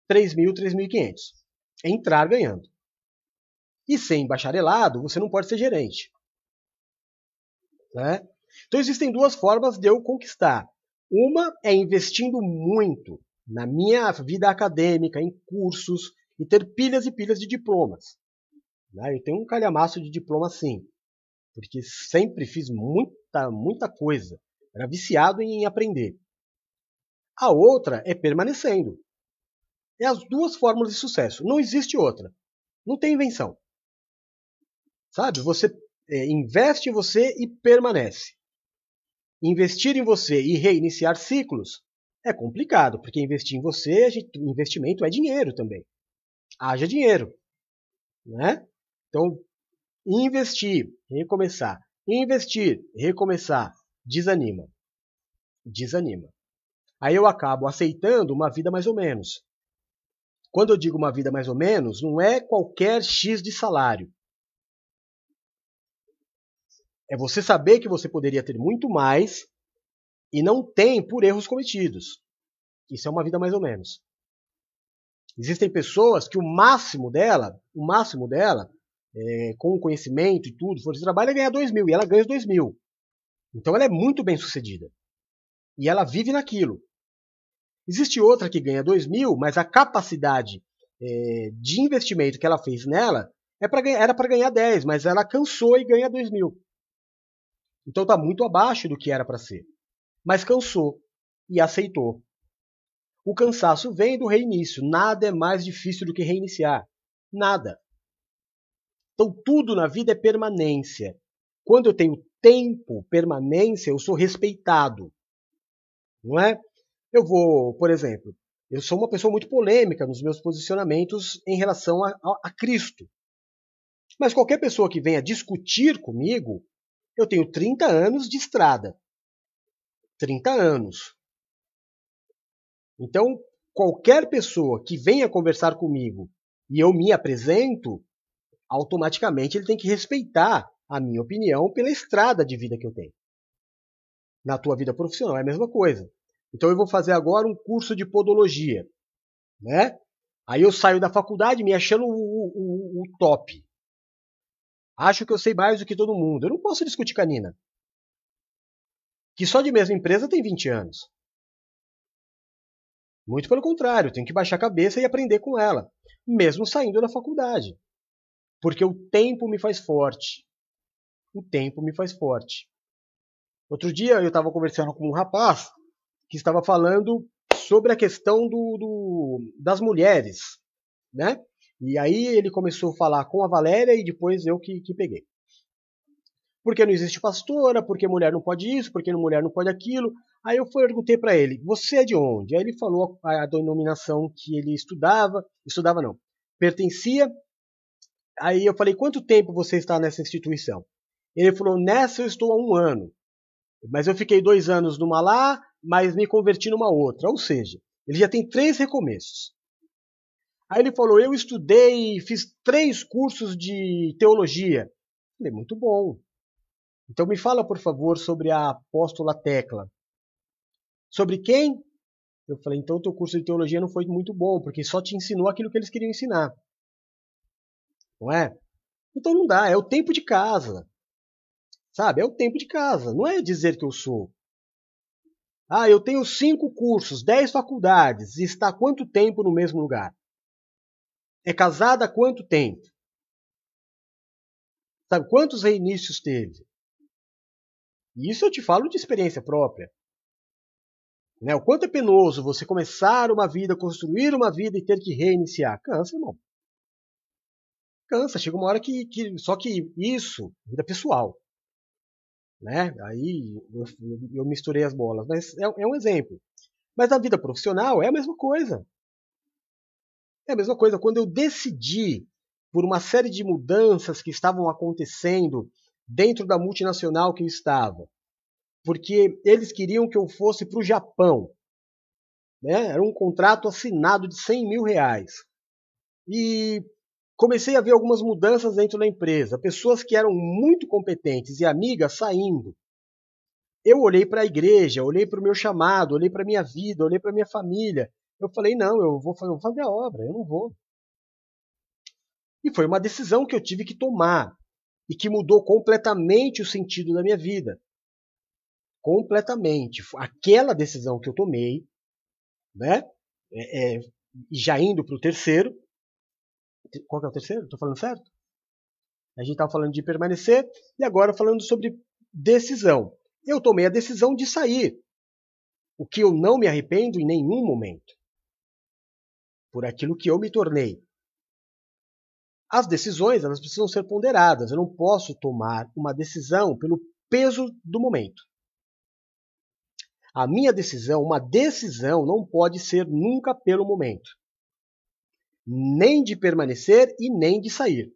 [0.07, 1.15] 3 mil, 3.500.
[1.83, 2.69] Entrar ganhando.
[3.87, 6.11] E sem bacharelado, você não pode ser gerente.
[7.95, 8.25] Né?
[8.67, 10.67] Então existem duas formas de eu conquistar.
[11.09, 17.39] Uma é investindo muito na minha vida acadêmica, em cursos, e ter pilhas e pilhas
[17.39, 18.17] de diplomas.
[18.93, 19.15] Né?
[19.15, 20.85] Eu tenho um calhamaço de diploma sim,
[21.53, 24.39] porque sempre fiz muita, muita coisa.
[24.73, 26.17] Era viciado em aprender.
[27.37, 28.97] A outra é permanecendo.
[29.99, 31.43] É as duas fórmulas de sucesso.
[31.43, 32.33] Não existe outra.
[32.85, 33.57] Não tem invenção.
[35.11, 35.41] Sabe?
[35.41, 35.67] Você
[36.09, 38.33] é, investe em você e permanece.
[39.41, 41.81] Investir em você e reiniciar ciclos
[42.23, 45.83] é complicado, porque investir em você, investimento é dinheiro também.
[46.59, 47.33] Haja dinheiro.
[48.25, 48.65] Né?
[49.09, 49.39] Então,
[50.05, 51.79] investir, recomeçar.
[52.07, 53.73] Investir, recomeçar,
[54.05, 54.67] desanima.
[55.65, 56.29] Desanima.
[56.99, 59.43] Aí eu acabo aceitando uma vida mais ou menos.
[60.51, 64.11] Quando eu digo uma vida mais ou menos, não é qualquer X de salário.
[67.11, 69.45] É você saber que você poderia ter muito mais
[70.31, 72.21] e não tem por erros cometidos.
[72.89, 74.01] Isso é uma vida mais ou menos.
[75.37, 78.69] Existem pessoas que o máximo dela, o máximo dela,
[79.13, 82.21] é, com conhecimento e tudo, for de trabalho, é ganhar 2 mil, e ela ganha
[82.21, 82.77] os 2 mil.
[83.53, 84.89] Então ela é muito bem sucedida.
[85.77, 86.81] E ela vive naquilo.
[87.87, 90.63] Existe outra que ganha 2 mil, mas a capacidade
[91.01, 93.29] é, de investimento que ela fez nela
[93.61, 96.57] é pra, era para ganhar 10, mas ela cansou e ganha 2 mil.
[97.87, 99.65] Então está muito abaixo do que era para ser.
[100.23, 101.01] Mas cansou
[101.49, 102.23] e aceitou.
[103.25, 104.83] O cansaço vem do reinício.
[104.83, 106.87] Nada é mais difícil do que reiniciar.
[107.31, 107.79] Nada.
[109.13, 111.15] Então tudo na vida é permanência.
[111.63, 115.11] Quando eu tenho tempo, permanência, eu sou respeitado.
[116.23, 116.59] Não é?
[117.13, 118.35] Eu vou, por exemplo,
[118.69, 123.07] eu sou uma pessoa muito polêmica nos meus posicionamentos em relação a, a, a Cristo.
[124.19, 126.63] Mas qualquer pessoa que venha discutir comigo,
[127.21, 128.97] eu tenho 30 anos de estrada.
[130.17, 131.15] 30 anos.
[132.99, 133.39] Então,
[133.73, 136.29] qualquer pessoa que venha conversar comigo
[136.69, 138.03] e eu me apresento,
[138.69, 143.11] automaticamente ele tem que respeitar a minha opinião pela estrada de vida que eu tenho.
[144.43, 146.09] Na tua vida profissional é a mesma coisa.
[146.53, 148.85] Então eu vou fazer agora um curso de podologia,
[149.59, 149.97] né?
[150.47, 153.63] Aí eu saio da faculdade me achando o, o, o top.
[155.03, 156.45] Acho que eu sei mais do que todo mundo.
[156.45, 157.57] Eu não posso discutir com a Nina.
[159.35, 161.09] Que só de mesma empresa tem 20 anos.
[163.25, 165.91] Muito pelo contrário, tenho que baixar a cabeça e aprender com ela,
[166.27, 167.75] mesmo saindo da faculdade.
[168.61, 170.45] Porque o tempo me faz forte.
[171.33, 172.69] O tempo me faz forte.
[173.71, 175.71] Outro dia eu estava conversando com um rapaz
[176.29, 180.59] que estava falando sobre a questão do, do, das mulheres,
[181.11, 181.43] né?
[181.81, 185.25] E aí ele começou a falar com a Valéria e depois eu que, que peguei.
[186.63, 190.13] Porque não existe pastora, porque mulher não pode isso, porque mulher não pode aquilo.
[190.45, 192.55] Aí eu perguntei para ele, você é de onde?
[192.55, 196.15] Aí ele falou a, a denominação que ele estudava, estudava não,
[196.59, 197.27] pertencia.
[198.39, 200.85] Aí eu falei, quanto tempo você está nessa instituição?
[201.35, 203.11] Ele falou, nessa eu estou há um ano.
[203.89, 207.27] Mas eu fiquei dois anos numa lá, mas me converti numa outra.
[207.27, 209.51] Ou seja, ele já tem três recomeços.
[210.71, 214.89] Aí ele falou: Eu estudei, fiz três cursos de teologia.
[215.37, 216.17] Falei: Muito bom.
[217.09, 219.91] Então me fala, por favor, sobre a apóstola Tecla.
[221.09, 221.83] Sobre quem?
[222.47, 225.13] Eu falei: Então o teu curso de teologia não foi muito bom, porque só te
[225.13, 226.53] ensinou aquilo que eles queriam ensinar.
[228.21, 228.57] Não é?
[229.13, 230.87] Então não dá, é o tempo de casa.
[231.91, 232.21] Sabe?
[232.21, 233.13] É o tempo de casa.
[233.13, 234.31] Não é dizer que eu sou.
[235.69, 240.15] Ah, eu tenho cinco cursos, dez faculdades, e está quanto tempo no mesmo lugar?
[241.45, 242.81] É casada há quanto tempo?
[245.11, 246.65] Sabe quantos reinícios teve?
[248.15, 249.91] Isso eu te falo de experiência própria.
[251.41, 251.55] Né?
[251.55, 255.81] O quanto é penoso você começar uma vida, construir uma vida e ter que reiniciar.
[255.83, 256.37] Cansa, irmão.
[258.07, 258.37] Cansa.
[258.37, 259.05] Chega uma hora que.
[259.05, 261.35] que só que isso, vida pessoal.
[262.61, 262.93] Né?
[263.05, 263.85] Aí eu,
[264.35, 265.27] eu misturei as bolas.
[265.27, 266.39] Mas é, é um exemplo.
[266.95, 268.85] Mas na vida profissional é a mesma coisa.
[270.51, 272.27] É a mesma coisa, quando eu decidi,
[272.73, 275.69] por uma série de mudanças que estavam acontecendo
[276.05, 278.05] dentro da multinacional que eu estava,
[278.83, 281.49] porque eles queriam que eu fosse para o Japão.
[282.61, 282.87] Né?
[282.87, 285.45] Era um contrato assinado de 100 mil reais.
[286.27, 286.83] E
[287.37, 289.57] comecei a ver algumas mudanças dentro da empresa.
[289.57, 292.75] Pessoas que eram muito competentes e amigas saindo.
[293.85, 297.05] Eu olhei para a igreja, olhei para o meu chamado, olhei para a minha vida,
[297.05, 298.11] olhei para a minha família.
[298.41, 300.75] Eu falei: não, eu vou, eu vou fazer a obra, eu não vou.
[302.63, 304.55] E foi uma decisão que eu tive que tomar
[305.09, 307.79] e que mudou completamente o sentido da minha vida.
[309.01, 310.03] Completamente.
[310.17, 311.85] Aquela decisão que eu tomei,
[312.75, 313.03] né?
[313.53, 313.99] É, é,
[314.51, 315.73] já indo para o terceiro.
[317.07, 317.63] Qual que é o terceiro?
[317.63, 318.23] Estou falando certo?
[319.37, 320.69] A gente estava falando de permanecer
[320.99, 321.97] e agora falando sobre
[322.33, 323.15] decisão.
[323.45, 325.01] Eu tomei a decisão de sair,
[325.97, 328.13] o que eu não me arrependo em nenhum momento,
[329.71, 331.01] por aquilo que eu me tornei.
[332.69, 334.71] As decisões elas precisam ser ponderadas.
[334.71, 338.43] Eu não posso tomar uma decisão pelo peso do momento.
[340.33, 344.29] A minha decisão, uma decisão, não pode ser nunca pelo momento.
[345.67, 348.13] Nem de permanecer e nem de sair.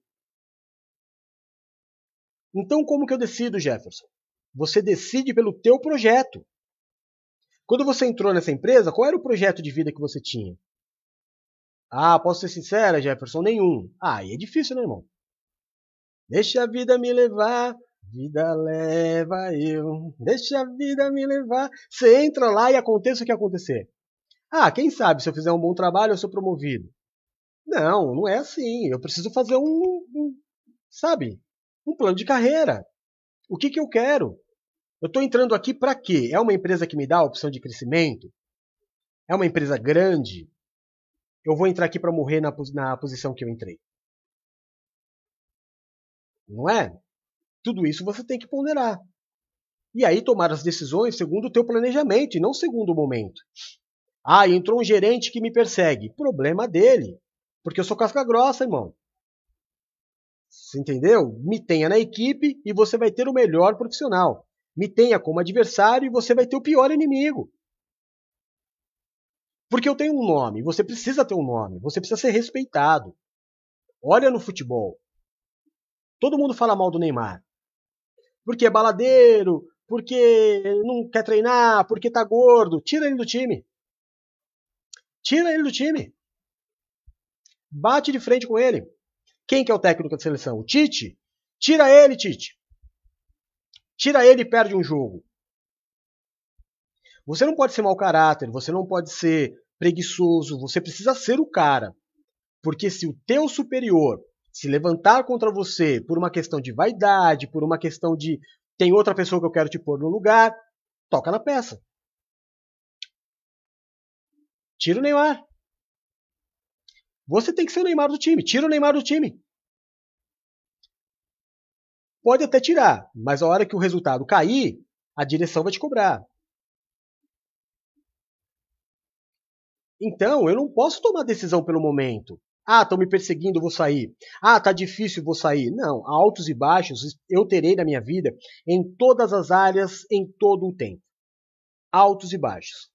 [2.55, 4.05] Então, como que eu decido, Jefferson?
[4.53, 6.45] Você decide pelo teu projeto.
[7.65, 10.57] Quando você entrou nessa empresa, qual era o projeto de vida que você tinha?
[11.91, 13.41] Ah, posso ser sincera, Jefferson?
[13.41, 13.89] Nenhum.
[14.01, 15.05] Ah, aí é difícil, né, irmão?
[16.27, 17.75] Deixa a vida me levar,
[18.11, 20.13] vida leva eu.
[20.19, 21.69] Deixa a vida me levar.
[21.89, 23.87] Você entra lá e aconteça o que acontecer.
[24.51, 26.89] Ah, quem sabe se eu fizer um bom trabalho eu sou promovido.
[27.65, 28.87] Não, não é assim.
[28.89, 29.61] Eu preciso fazer um,
[30.15, 30.35] um
[30.89, 31.39] sabe,
[31.85, 32.85] um plano de carreira.
[33.49, 34.39] O que, que eu quero?
[35.01, 36.31] Eu estou entrando aqui para quê?
[36.33, 38.31] É uma empresa que me dá a opção de crescimento?
[39.29, 40.49] É uma empresa grande?
[41.45, 43.79] Eu vou entrar aqui para morrer na, na posição que eu entrei.
[46.47, 46.95] Não é?
[47.63, 48.99] Tudo isso você tem que ponderar.
[49.93, 53.41] E aí tomar as decisões segundo o teu planejamento e não segundo o momento.
[54.25, 56.13] Ah, entrou um gerente que me persegue.
[56.13, 57.19] Problema dele.
[57.63, 58.93] Porque eu sou casca grossa, irmão.
[60.49, 61.39] Você entendeu?
[61.43, 64.47] Me tenha na equipe e você vai ter o melhor profissional.
[64.75, 67.51] Me tenha como adversário e você vai ter o pior inimigo.
[69.69, 73.15] Porque eu tenho um nome, você precisa ter um nome, você precisa ser respeitado.
[74.01, 74.99] Olha no futebol.
[76.19, 77.43] Todo mundo fala mal do Neymar.
[78.43, 82.79] Porque é baladeiro, porque não quer treinar, porque tá gordo.
[82.79, 83.65] Tira ele do time.
[85.23, 86.15] Tira ele do time.
[87.71, 88.87] Bate de frente com ele.
[89.47, 90.59] Quem que é o técnico da seleção?
[90.59, 91.17] O Tite?
[91.59, 92.59] Tira ele, Tite.
[93.97, 95.24] Tira ele e perde um jogo.
[97.25, 101.49] Você não pode ser mau caráter, você não pode ser preguiçoso, você precisa ser o
[101.49, 101.93] cara.
[102.61, 104.19] Porque se o teu superior
[104.51, 108.39] se levantar contra você por uma questão de vaidade, por uma questão de
[108.77, 110.55] tem outra pessoa que eu quero te pôr no lugar,
[111.09, 111.81] toca na peça.
[114.77, 115.43] Tira o Neymar.
[117.27, 118.43] Você tem que ser o Neymar do time.
[118.43, 119.39] Tira o Neymar do time.
[122.21, 124.79] Pode até tirar, mas a hora que o resultado cair,
[125.15, 126.23] a direção vai te cobrar.
[130.01, 132.39] Então, eu não posso tomar decisão pelo momento.
[132.67, 134.11] Ah, estão me perseguindo, vou sair.
[134.41, 135.69] Ah, tá difícil, vou sair.
[135.71, 138.35] Não, altos e baixos eu terei na minha vida
[138.67, 141.01] em todas as áreas, em todo o tempo.
[141.91, 142.89] Altos e baixos.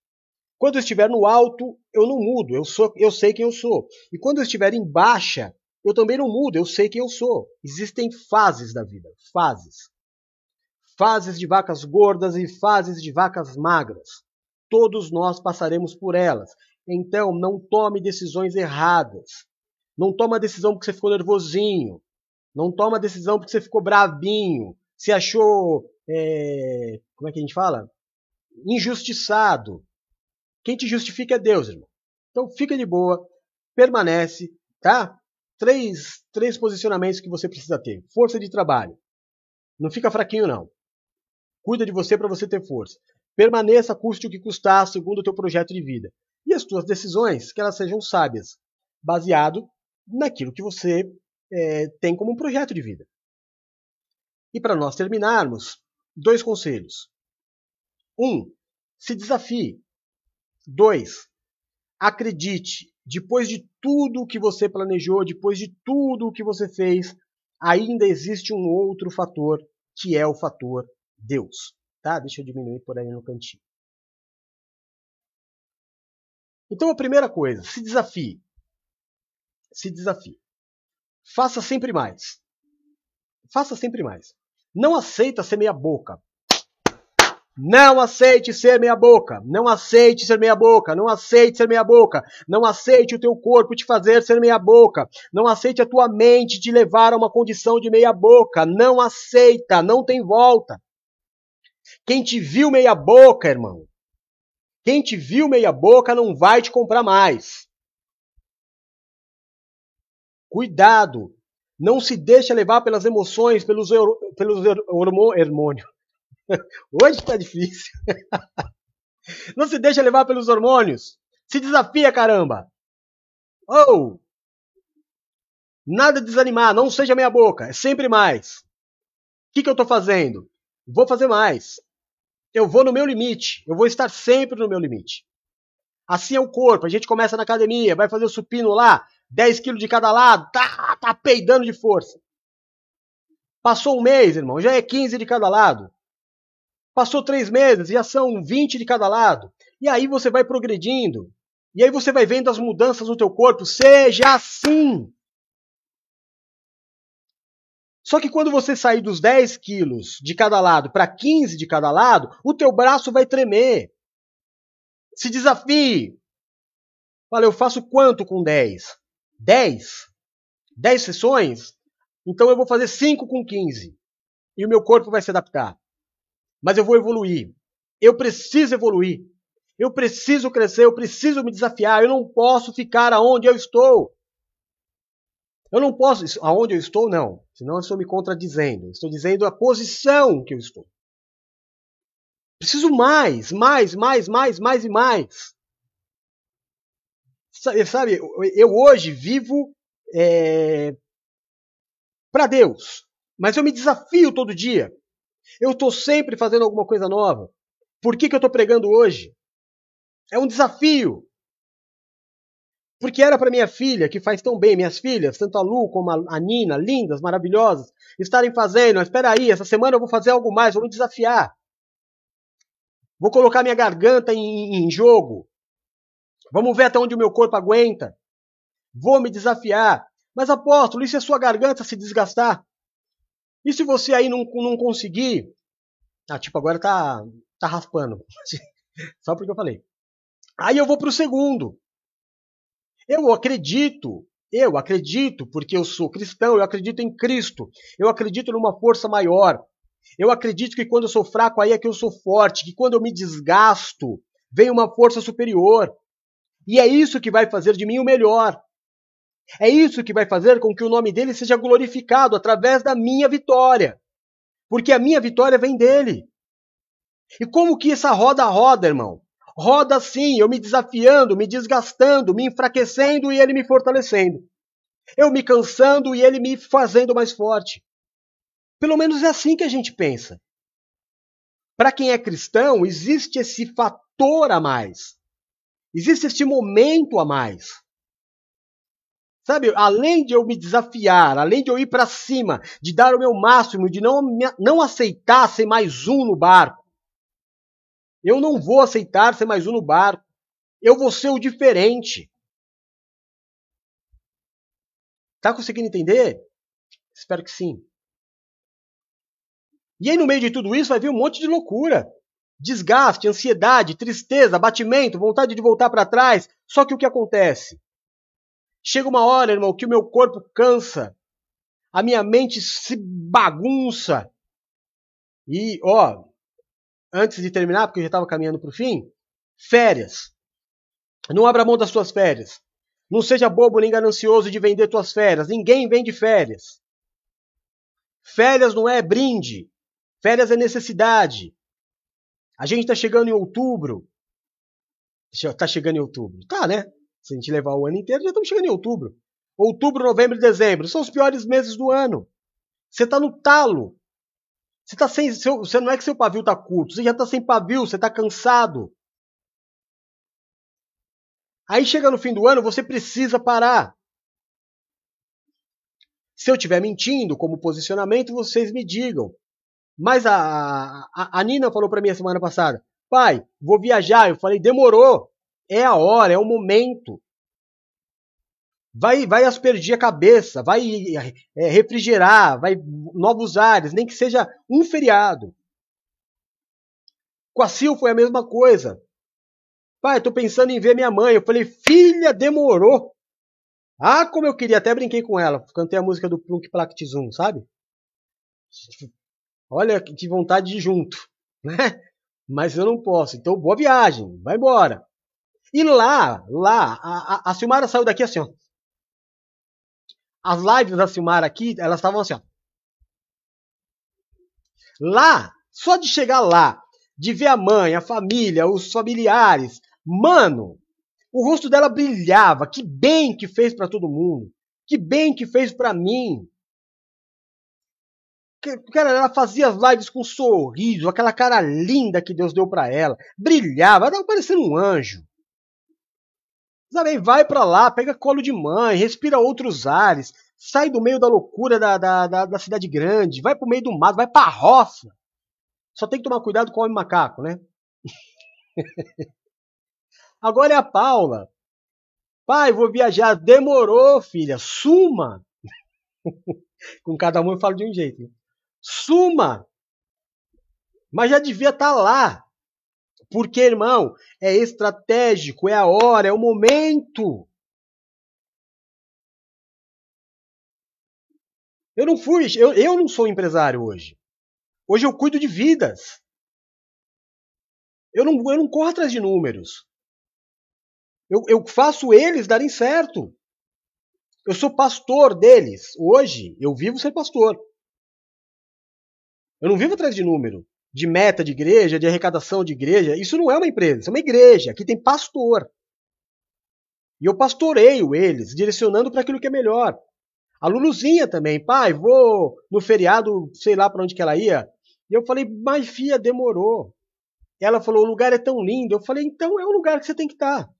[0.58, 3.86] Quando eu estiver no alto, eu não mudo, eu sou, eu sei quem eu sou.
[4.12, 7.48] E quando eu estiver em baixa, eu também não mudo, eu sei quem eu sou.
[7.64, 9.88] Existem fases da vida, fases.
[10.98, 14.22] Fases de vacas gordas e fases de vacas magras.
[14.68, 16.50] Todos nós passaremos por elas.
[16.92, 19.46] Então, não tome decisões erradas.
[19.96, 22.02] Não toma decisão porque você ficou nervosinho.
[22.52, 24.76] Não toma decisão porque você ficou bravinho.
[24.96, 25.88] Se achou.
[26.08, 27.88] É, como é que a gente fala?
[28.66, 29.84] Injustiçado.
[30.64, 31.86] Quem te justifica é Deus, irmão.
[32.32, 33.24] Então fica de boa,
[33.74, 35.16] permanece, tá?
[35.58, 38.04] Três, três posicionamentos que você precisa ter.
[38.12, 38.98] Força de trabalho.
[39.78, 40.68] Não fica fraquinho, não.
[41.62, 42.98] Cuida de você para você ter força.
[43.36, 46.12] Permaneça, custe o que custar, segundo o teu projeto de vida
[46.46, 48.58] e as tuas decisões que elas sejam sábias,
[49.02, 49.68] baseado
[50.06, 51.02] naquilo que você
[51.52, 53.06] é, tem como um projeto de vida.
[54.52, 55.80] E para nós terminarmos,
[56.16, 57.08] dois conselhos.
[58.18, 58.52] Um,
[58.98, 59.80] se desafie.
[60.66, 61.28] Dois,
[61.98, 62.92] acredite.
[63.04, 67.16] Depois de tudo o que você planejou, depois de tudo o que você fez,
[67.60, 69.58] ainda existe um outro fator,
[69.96, 70.86] que é o fator
[71.16, 71.74] Deus.
[72.02, 72.18] Tá?
[72.18, 73.62] Deixa eu diminuir por aí no cantinho.
[76.70, 78.40] Então a primeira coisa, se desafie.
[79.72, 80.38] Se desafie.
[81.34, 82.40] Faça sempre mais.
[83.52, 84.34] Faça sempre mais.
[84.74, 86.20] Não aceita ser meia boca.
[87.56, 89.42] Não aceite ser meia boca.
[89.44, 90.94] Não aceite ser meia boca.
[90.94, 92.22] Não aceite ser meia boca.
[92.48, 95.08] Não aceite o teu corpo te fazer ser meia boca.
[95.32, 98.64] Não aceite a tua mente te levar a uma condição de meia boca.
[98.64, 99.82] Não aceita.
[99.82, 100.80] Não tem volta.
[102.06, 103.84] Quem te viu meia boca, irmão,
[104.90, 107.68] quem te viu meia boca não vai te comprar mais.
[110.48, 111.32] Cuidado.
[111.78, 113.90] Não se deixa levar pelas emoções, pelos,
[114.36, 115.86] pelos hormônios.
[117.00, 117.92] Hoje está difícil.
[119.56, 121.16] Não se deixa levar pelos hormônios.
[121.46, 122.66] Se desafia, caramba.
[123.68, 124.18] Oh!
[125.86, 128.58] Nada de desanimar, não seja meia boca, é sempre mais.
[128.58, 128.64] O
[129.52, 130.50] que, que eu estou fazendo?
[130.86, 131.76] Vou fazer mais.
[132.52, 133.62] Eu vou no meu limite.
[133.66, 135.24] Eu vou estar sempre no meu limite.
[136.06, 136.86] Assim é o corpo.
[136.86, 140.50] A gente começa na academia, vai fazer o supino lá, 10 quilos de cada lado,
[140.52, 142.20] tá, tá peidando de força.
[143.62, 145.88] Passou um mês, irmão, já é 15 de cada lado.
[146.94, 149.52] Passou três meses, já são 20 de cada lado.
[149.80, 151.30] E aí você vai progredindo.
[151.74, 153.64] E aí você vai vendo as mudanças no teu corpo.
[153.64, 155.12] Seja assim.
[158.02, 161.90] Só que quando você sair dos 10 quilos de cada lado para 15 de cada
[161.90, 163.92] lado, o teu braço vai tremer.
[165.14, 166.18] Se desafie.
[167.28, 168.82] Fala, eu faço quanto com 10?
[169.38, 170.10] 10?
[170.76, 171.74] 10 sessões?
[172.26, 173.96] Então eu vou fazer 5 com 15.
[174.56, 175.78] E o meu corpo vai se adaptar.
[176.62, 177.54] Mas eu vou evoluir.
[178.00, 179.20] Eu preciso evoluir.
[179.78, 182.02] Eu preciso crescer, eu preciso me desafiar.
[182.02, 184.14] Eu não posso ficar aonde eu estou.
[185.72, 187.44] Eu não posso, aonde eu estou, não.
[187.54, 188.90] Senão eu estou me contradizendo.
[188.90, 190.86] Estou dizendo a posição que eu estou.
[192.58, 195.54] Preciso mais, mais, mais, mais, mais e mais.
[197.86, 198.18] Sabe,
[198.54, 199.74] eu hoje vivo
[200.14, 200.96] é,
[202.32, 203.06] para Deus,
[203.38, 204.92] mas eu me desafio todo dia.
[205.60, 207.50] Eu estou sempre fazendo alguma coisa nova.
[208.02, 209.34] Por que, que eu estou pregando hoje?
[210.32, 211.26] É um desafio.
[213.00, 216.10] Porque era para minha filha, que faz tão bem, minhas filhas, tanto a Lu como
[216.10, 219.00] a Nina, lindas, maravilhosas, estarem fazendo.
[219.00, 221.56] Espera aí, essa semana eu vou fazer algo mais, vou me desafiar.
[223.18, 225.48] Vou colocar minha garganta em, em jogo.
[226.52, 228.14] Vamos ver até onde o meu corpo aguenta.
[228.94, 230.06] Vou me desafiar.
[230.34, 232.62] Mas apóstolo, e se a sua garganta se desgastar?
[233.64, 235.50] E se você aí não, não conseguir?
[236.30, 237.24] Ah, tipo, agora tá,
[237.58, 238.22] tá raspando.
[239.24, 239.82] Só porque eu falei.
[240.58, 241.79] Aí eu vou para o segundo.
[243.12, 248.78] Eu acredito, eu acredito, porque eu sou cristão, eu acredito em Cristo, eu acredito numa
[248.78, 249.58] força maior.
[250.16, 252.94] Eu acredito que quando eu sou fraco, aí é que eu sou forte, que quando
[252.94, 255.92] eu me desgasto, vem uma força superior.
[256.68, 258.56] E é isso que vai fazer de mim o melhor.
[259.60, 263.28] É isso que vai fazer com que o nome dele seja glorificado através da minha
[263.28, 264.00] vitória.
[264.68, 266.28] Porque a minha vitória vem dele.
[267.40, 269.20] E como que essa roda roda, irmão?
[269.60, 274.42] Roda assim, eu me desafiando, me desgastando, me enfraquecendo e ele me fortalecendo.
[275.16, 277.82] Eu me cansando e ele me fazendo mais forte.
[278.80, 280.40] Pelo menos é assim que a gente pensa.
[281.76, 285.16] Para quem é cristão, existe esse fator a mais.
[285.94, 287.82] Existe este momento a mais.
[289.46, 293.18] Sabe, além de eu me desafiar, além de eu ir para cima, de dar o
[293.18, 294.20] meu máximo, de não,
[294.58, 296.79] não aceitar ser mais um no barco,
[298.22, 300.24] eu não vou aceitar ser mais um no barco.
[300.80, 302.30] Eu vou ser o diferente.
[305.40, 306.40] Tá conseguindo entender?
[307.14, 307.84] Espero que sim.
[310.00, 312.10] E aí, no meio de tudo isso, vai vir um monte de loucura.
[312.58, 316.48] Desgaste, ansiedade, tristeza, abatimento, vontade de voltar para trás.
[316.66, 317.80] Só que o que acontece?
[318.82, 321.14] Chega uma hora, irmão, que o meu corpo cansa,
[321.92, 324.30] a minha mente se bagunça.
[325.46, 326.24] E, ó,
[327.12, 329.10] antes de terminar, porque eu já estava caminhando para o fim,
[329.58, 330.32] férias.
[331.28, 332.60] Não abra mão das suas férias.
[333.10, 335.48] Não seja bobo nem ganancioso de vender suas férias.
[335.48, 336.80] Ninguém vende férias.
[338.22, 339.68] Férias não é brinde.
[340.22, 341.54] Férias é necessidade.
[342.58, 344.08] A gente está chegando em outubro.
[345.32, 346.38] Está chegando em outubro.
[346.46, 346.84] Tá, né?
[347.22, 349.16] Se a gente levar o ano inteiro, já estamos chegando em outubro.
[349.56, 352.28] Outubro, novembro e dezembro são os piores meses do ano.
[352.90, 353.96] Você está no talo.
[354.90, 355.32] Você tá sem.
[355.32, 357.96] Seu, você não é que seu pavio tá curto, você já tá sem pavio, você
[357.96, 358.92] tá cansado.
[361.68, 363.94] Aí chega no fim do ano, você precisa parar.
[366.34, 369.32] Se eu estiver mentindo como posicionamento, vocês me digam.
[369.96, 374.28] Mas a, a, a Nina falou para mim a semana passada: pai, vou viajar.
[374.28, 375.30] Eu falei: demorou.
[375.70, 377.22] É a hora, é o momento.
[378.92, 380.82] Vai, vai aspergir a cabeça, vai
[381.56, 382.74] é, refrigerar, vai
[383.14, 385.54] novos ares, nem que seja um feriado.
[387.54, 389.00] Com a Sil foi a mesma coisa.
[390.00, 391.34] Pai, tô pensando em ver minha mãe.
[391.34, 393.14] Eu falei, filha, demorou.
[394.00, 395.64] Ah, como eu queria, até brinquei com ela.
[395.74, 397.62] Cantei a música do Plunk Plactizum, sabe?
[399.68, 401.16] Olha que vontade de ir junto,
[401.62, 402.00] né?
[402.48, 403.36] Mas eu não posso.
[403.36, 405.04] Então, boa viagem, vai embora.
[405.72, 408.48] E lá, lá, a, a, a Silmara saiu daqui assim, ó.
[410.42, 412.40] As lives da Silmara aqui, elas estavam assim, ó.
[415.00, 416.82] Lá, só de chegar lá,
[417.16, 420.78] de ver a mãe, a família, os familiares, mano,
[421.32, 422.66] o rosto dela brilhava.
[422.66, 424.50] Que bem que fez para todo mundo.
[424.86, 426.48] Que bem que fez para mim.
[428.92, 432.92] Cara, ela fazia as lives com um sorriso, aquela cara linda que Deus deu para
[432.92, 433.16] ela.
[433.38, 435.24] Brilhava, ela tava parecendo um anjo.
[436.92, 441.28] Sabe, vai para lá, pega colo de mãe, respira outros ares, sai do meio da
[441.28, 445.08] loucura da, da, da, da cidade grande, vai pro meio do mato, vai pra roça.
[445.94, 447.60] Só tem que tomar cuidado com o homem macaco, né?
[450.40, 451.48] Agora é a Paula.
[452.46, 453.34] Pai, vou viajar.
[453.34, 454.58] Demorou, filha.
[454.58, 455.44] Suma.
[457.04, 458.22] com cada um eu falo de um jeito.
[458.22, 458.28] Né?
[458.80, 459.66] Suma!
[461.12, 462.44] Mas já devia estar tá lá.
[463.30, 467.48] Porque, irmão, é estratégico, é a hora, é o momento.
[471.96, 474.18] Eu não fui, eu, eu não sou empresário hoje.
[474.88, 476.20] Hoje eu cuido de vidas.
[478.12, 479.86] Eu não, eu não corro atrás de números.
[481.28, 483.32] Eu, eu faço eles darem certo.
[484.44, 485.92] Eu sou pastor deles.
[485.96, 487.56] Hoje eu vivo ser pastor.
[489.60, 493.16] Eu não vivo atrás de número, de meta de igreja, de arrecadação de igreja.
[493.16, 494.70] Isso não é uma empresa, isso é uma igreja.
[494.72, 495.70] Aqui tem pastor.
[497.20, 499.98] E eu pastoreio eles, direcionando para aquilo que é melhor.
[500.60, 504.68] A Luluzinha também, pai, vou no feriado, sei lá para onde que ela ia.
[505.10, 506.94] E eu falei, mas filha, demorou.
[507.60, 508.94] Ela falou, o lugar é tão lindo.
[508.94, 510.64] Eu falei, então é o lugar que você tem que estar.
[510.64, 510.70] Tá.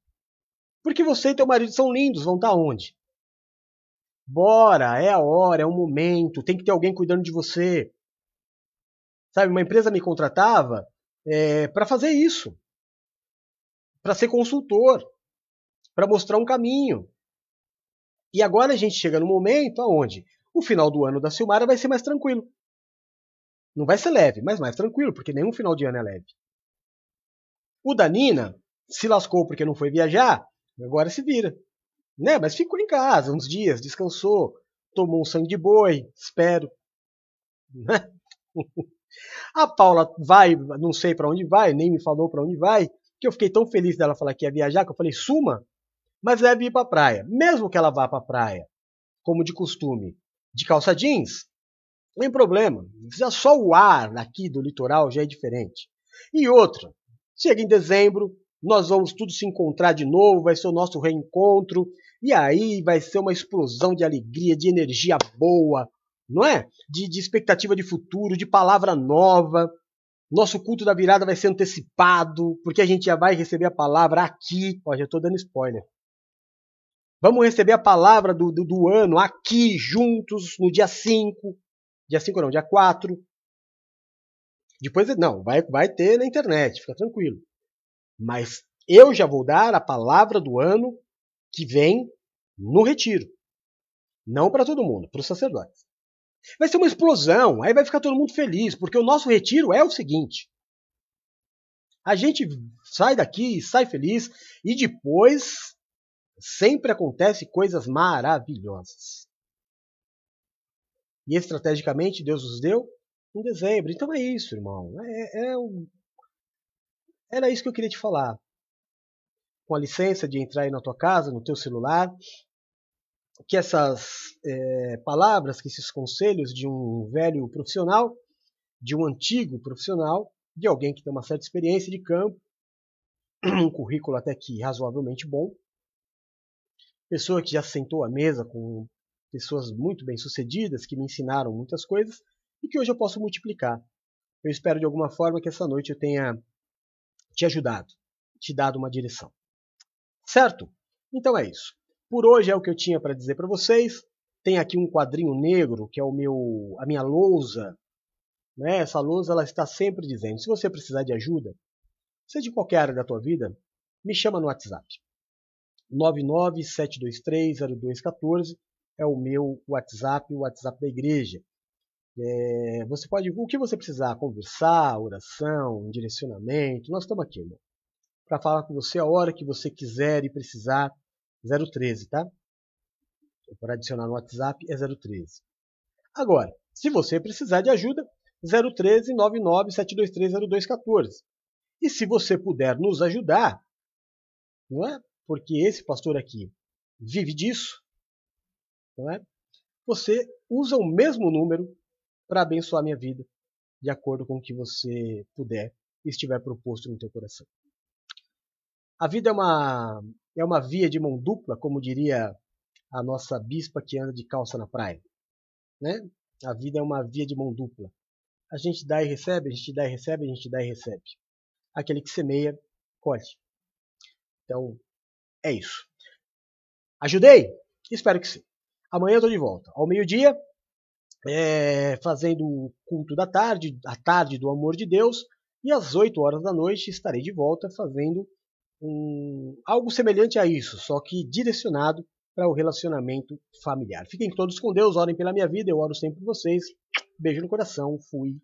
[0.83, 2.95] Porque você e teu marido são lindos, vão estar tá onde?
[4.27, 7.93] Bora, é a hora, é o momento, tem que ter alguém cuidando de você.
[9.33, 10.87] Sabe, uma empresa me contratava
[11.27, 12.57] é, para fazer isso,
[14.03, 15.05] para ser consultor,
[15.95, 17.09] para mostrar um caminho.
[18.33, 21.77] E agora a gente chega no momento aonde o final do ano da Silmara vai
[21.77, 22.49] ser mais tranquilo.
[23.75, 26.27] Não vai ser leve, mas mais tranquilo, porque nenhum final de ano é leve.
[27.85, 28.55] O da Nina
[28.89, 30.45] se lascou porque não foi viajar,
[30.83, 31.57] agora se vira.
[32.19, 32.39] Né?
[32.39, 34.55] Mas ficou em casa uns dias, descansou,
[34.95, 36.71] tomou um sangue de boi, espero.
[37.73, 38.13] Né?
[39.55, 42.89] A Paula vai, não sei para onde vai, nem me falou para onde vai,
[43.21, 45.65] que eu fiquei tão feliz dela falar que ia viajar, que eu falei, suma,
[46.23, 47.25] mas deve ir para praia.
[47.29, 48.67] Mesmo que ela vá para a praia,
[49.23, 50.17] como de costume,
[50.55, 51.47] de calça jeans,
[52.17, 52.85] não tem problema.
[53.17, 55.89] Já só o ar aqui do litoral já é diferente.
[56.33, 56.93] E outra,
[57.37, 61.87] chega em dezembro, nós vamos tudo se encontrar de novo, vai ser o nosso reencontro,
[62.23, 65.89] e aí vai ser uma explosão de alegria, de energia boa,
[66.31, 66.69] não é?
[66.89, 69.69] De, de expectativa de futuro, de palavra nova.
[70.31, 74.23] Nosso culto da virada vai ser antecipado, porque a gente já vai receber a palavra
[74.23, 74.81] aqui.
[74.87, 75.83] Ó, já estou dando spoiler.
[77.21, 81.59] Vamos receber a palavra do, do, do, ano aqui, juntos, no dia 5.
[82.09, 83.15] Dia 5 não, dia 4.
[84.81, 87.39] Depois, não, vai, vai ter na internet, fica tranquilo.
[88.19, 90.97] Mas eu já vou dar a palavra do ano
[91.53, 92.09] que vem
[92.57, 93.27] no retiro.
[94.27, 95.90] Não para todo mundo, para os sacerdotes.
[96.59, 99.85] Vai ser uma explosão, aí vai ficar todo mundo feliz, porque o nosso retiro é
[99.85, 100.49] o seguinte:
[102.05, 102.49] a gente
[102.85, 104.31] sai daqui, sai feliz,
[104.65, 105.77] e depois
[106.39, 109.29] sempre acontece coisas maravilhosas.
[111.29, 112.89] E estrategicamente Deus nos deu
[113.37, 113.93] em dezembro.
[113.93, 114.93] Então é isso, irmão.
[115.01, 115.87] É, é um...
[117.31, 118.37] Era isso que eu queria te falar.
[119.67, 122.11] Com a licença de entrar aí na tua casa, no teu celular,
[123.49, 128.17] que essas é, palavras, que esses conselhos de um velho profissional,
[128.81, 132.41] de um antigo profissional, de alguém que tem uma certa experiência de campo,
[133.45, 135.55] um currículo até que razoavelmente bom,
[137.09, 138.87] pessoa que já sentou à mesa com
[139.33, 142.23] pessoas muito bem sucedidas, que me ensinaram muitas coisas
[142.63, 143.83] e que hoje eu posso multiplicar.
[144.43, 146.37] Eu espero de alguma forma que essa noite eu tenha
[147.35, 147.93] te ajudado,
[148.39, 149.33] te dado uma direção.
[150.27, 150.73] Certo?
[151.13, 151.80] Então é isso.
[152.11, 154.03] Por hoje é o que eu tinha para dizer para vocês.
[154.43, 157.79] Tem aqui um quadrinho negro, que é o meu, a minha lousa.
[158.59, 158.79] Né?
[158.79, 161.55] Essa lousa ela está sempre dizendo, se você precisar de ajuda,
[162.27, 163.57] seja de qualquer área da tua vida,
[164.05, 164.85] me chama no WhatsApp.
[165.93, 168.59] 997230214
[168.99, 171.41] é o meu WhatsApp, o WhatsApp da igreja.
[172.19, 177.57] É, você pode, o que você precisar, conversar, oração, direcionamento, nós estamos aqui, irmão.
[178.27, 180.91] Para falar com você a hora que você quiser e precisar,
[181.45, 182.27] 013, tá?
[183.59, 185.43] Para adicionar no WhatsApp é 013.
[186.15, 188.07] Agora, se você precisar de ajuda,
[188.43, 191.23] 013 99 723 0214.
[191.83, 193.63] E se você puder nos ajudar,
[194.69, 195.01] não é?
[195.27, 196.53] Porque esse pastor aqui
[196.99, 197.83] vive disso,
[198.97, 199.21] não é?
[199.87, 201.77] Você usa o mesmo número
[202.29, 203.25] para abençoar minha vida,
[203.81, 207.47] de acordo com o que você puder e estiver proposto no teu coração.
[208.99, 210.03] A vida é uma
[210.37, 212.35] é uma via de mão dupla, como diria
[212.93, 215.03] a nossa bispa que anda de calça na praia,
[215.81, 216.01] né?
[216.45, 217.91] A vida é uma via de mão dupla.
[218.51, 221.03] A gente dá e recebe, a gente dá e recebe, a gente dá e recebe.
[221.75, 222.59] Aquele que semeia,
[223.01, 223.23] colhe.
[224.45, 224.79] Então,
[225.45, 225.87] é isso.
[227.01, 227.49] Ajudei?
[227.91, 228.43] Espero que sim.
[228.91, 229.71] Amanhã eu estou de volta.
[229.75, 230.37] Ao meio-dia,
[231.29, 235.25] é, fazendo o culto da tarde, a tarde do amor de Deus.
[235.63, 238.27] E às 8 horas da noite estarei de volta fazendo
[238.81, 242.05] um, algo semelhante a isso, só que direcionado
[242.35, 244.07] para o relacionamento familiar.
[244.07, 246.65] Fiquem todos com Deus, orem pela minha vida, eu oro sempre por vocês.
[247.19, 248.37] Beijo no coração, fui.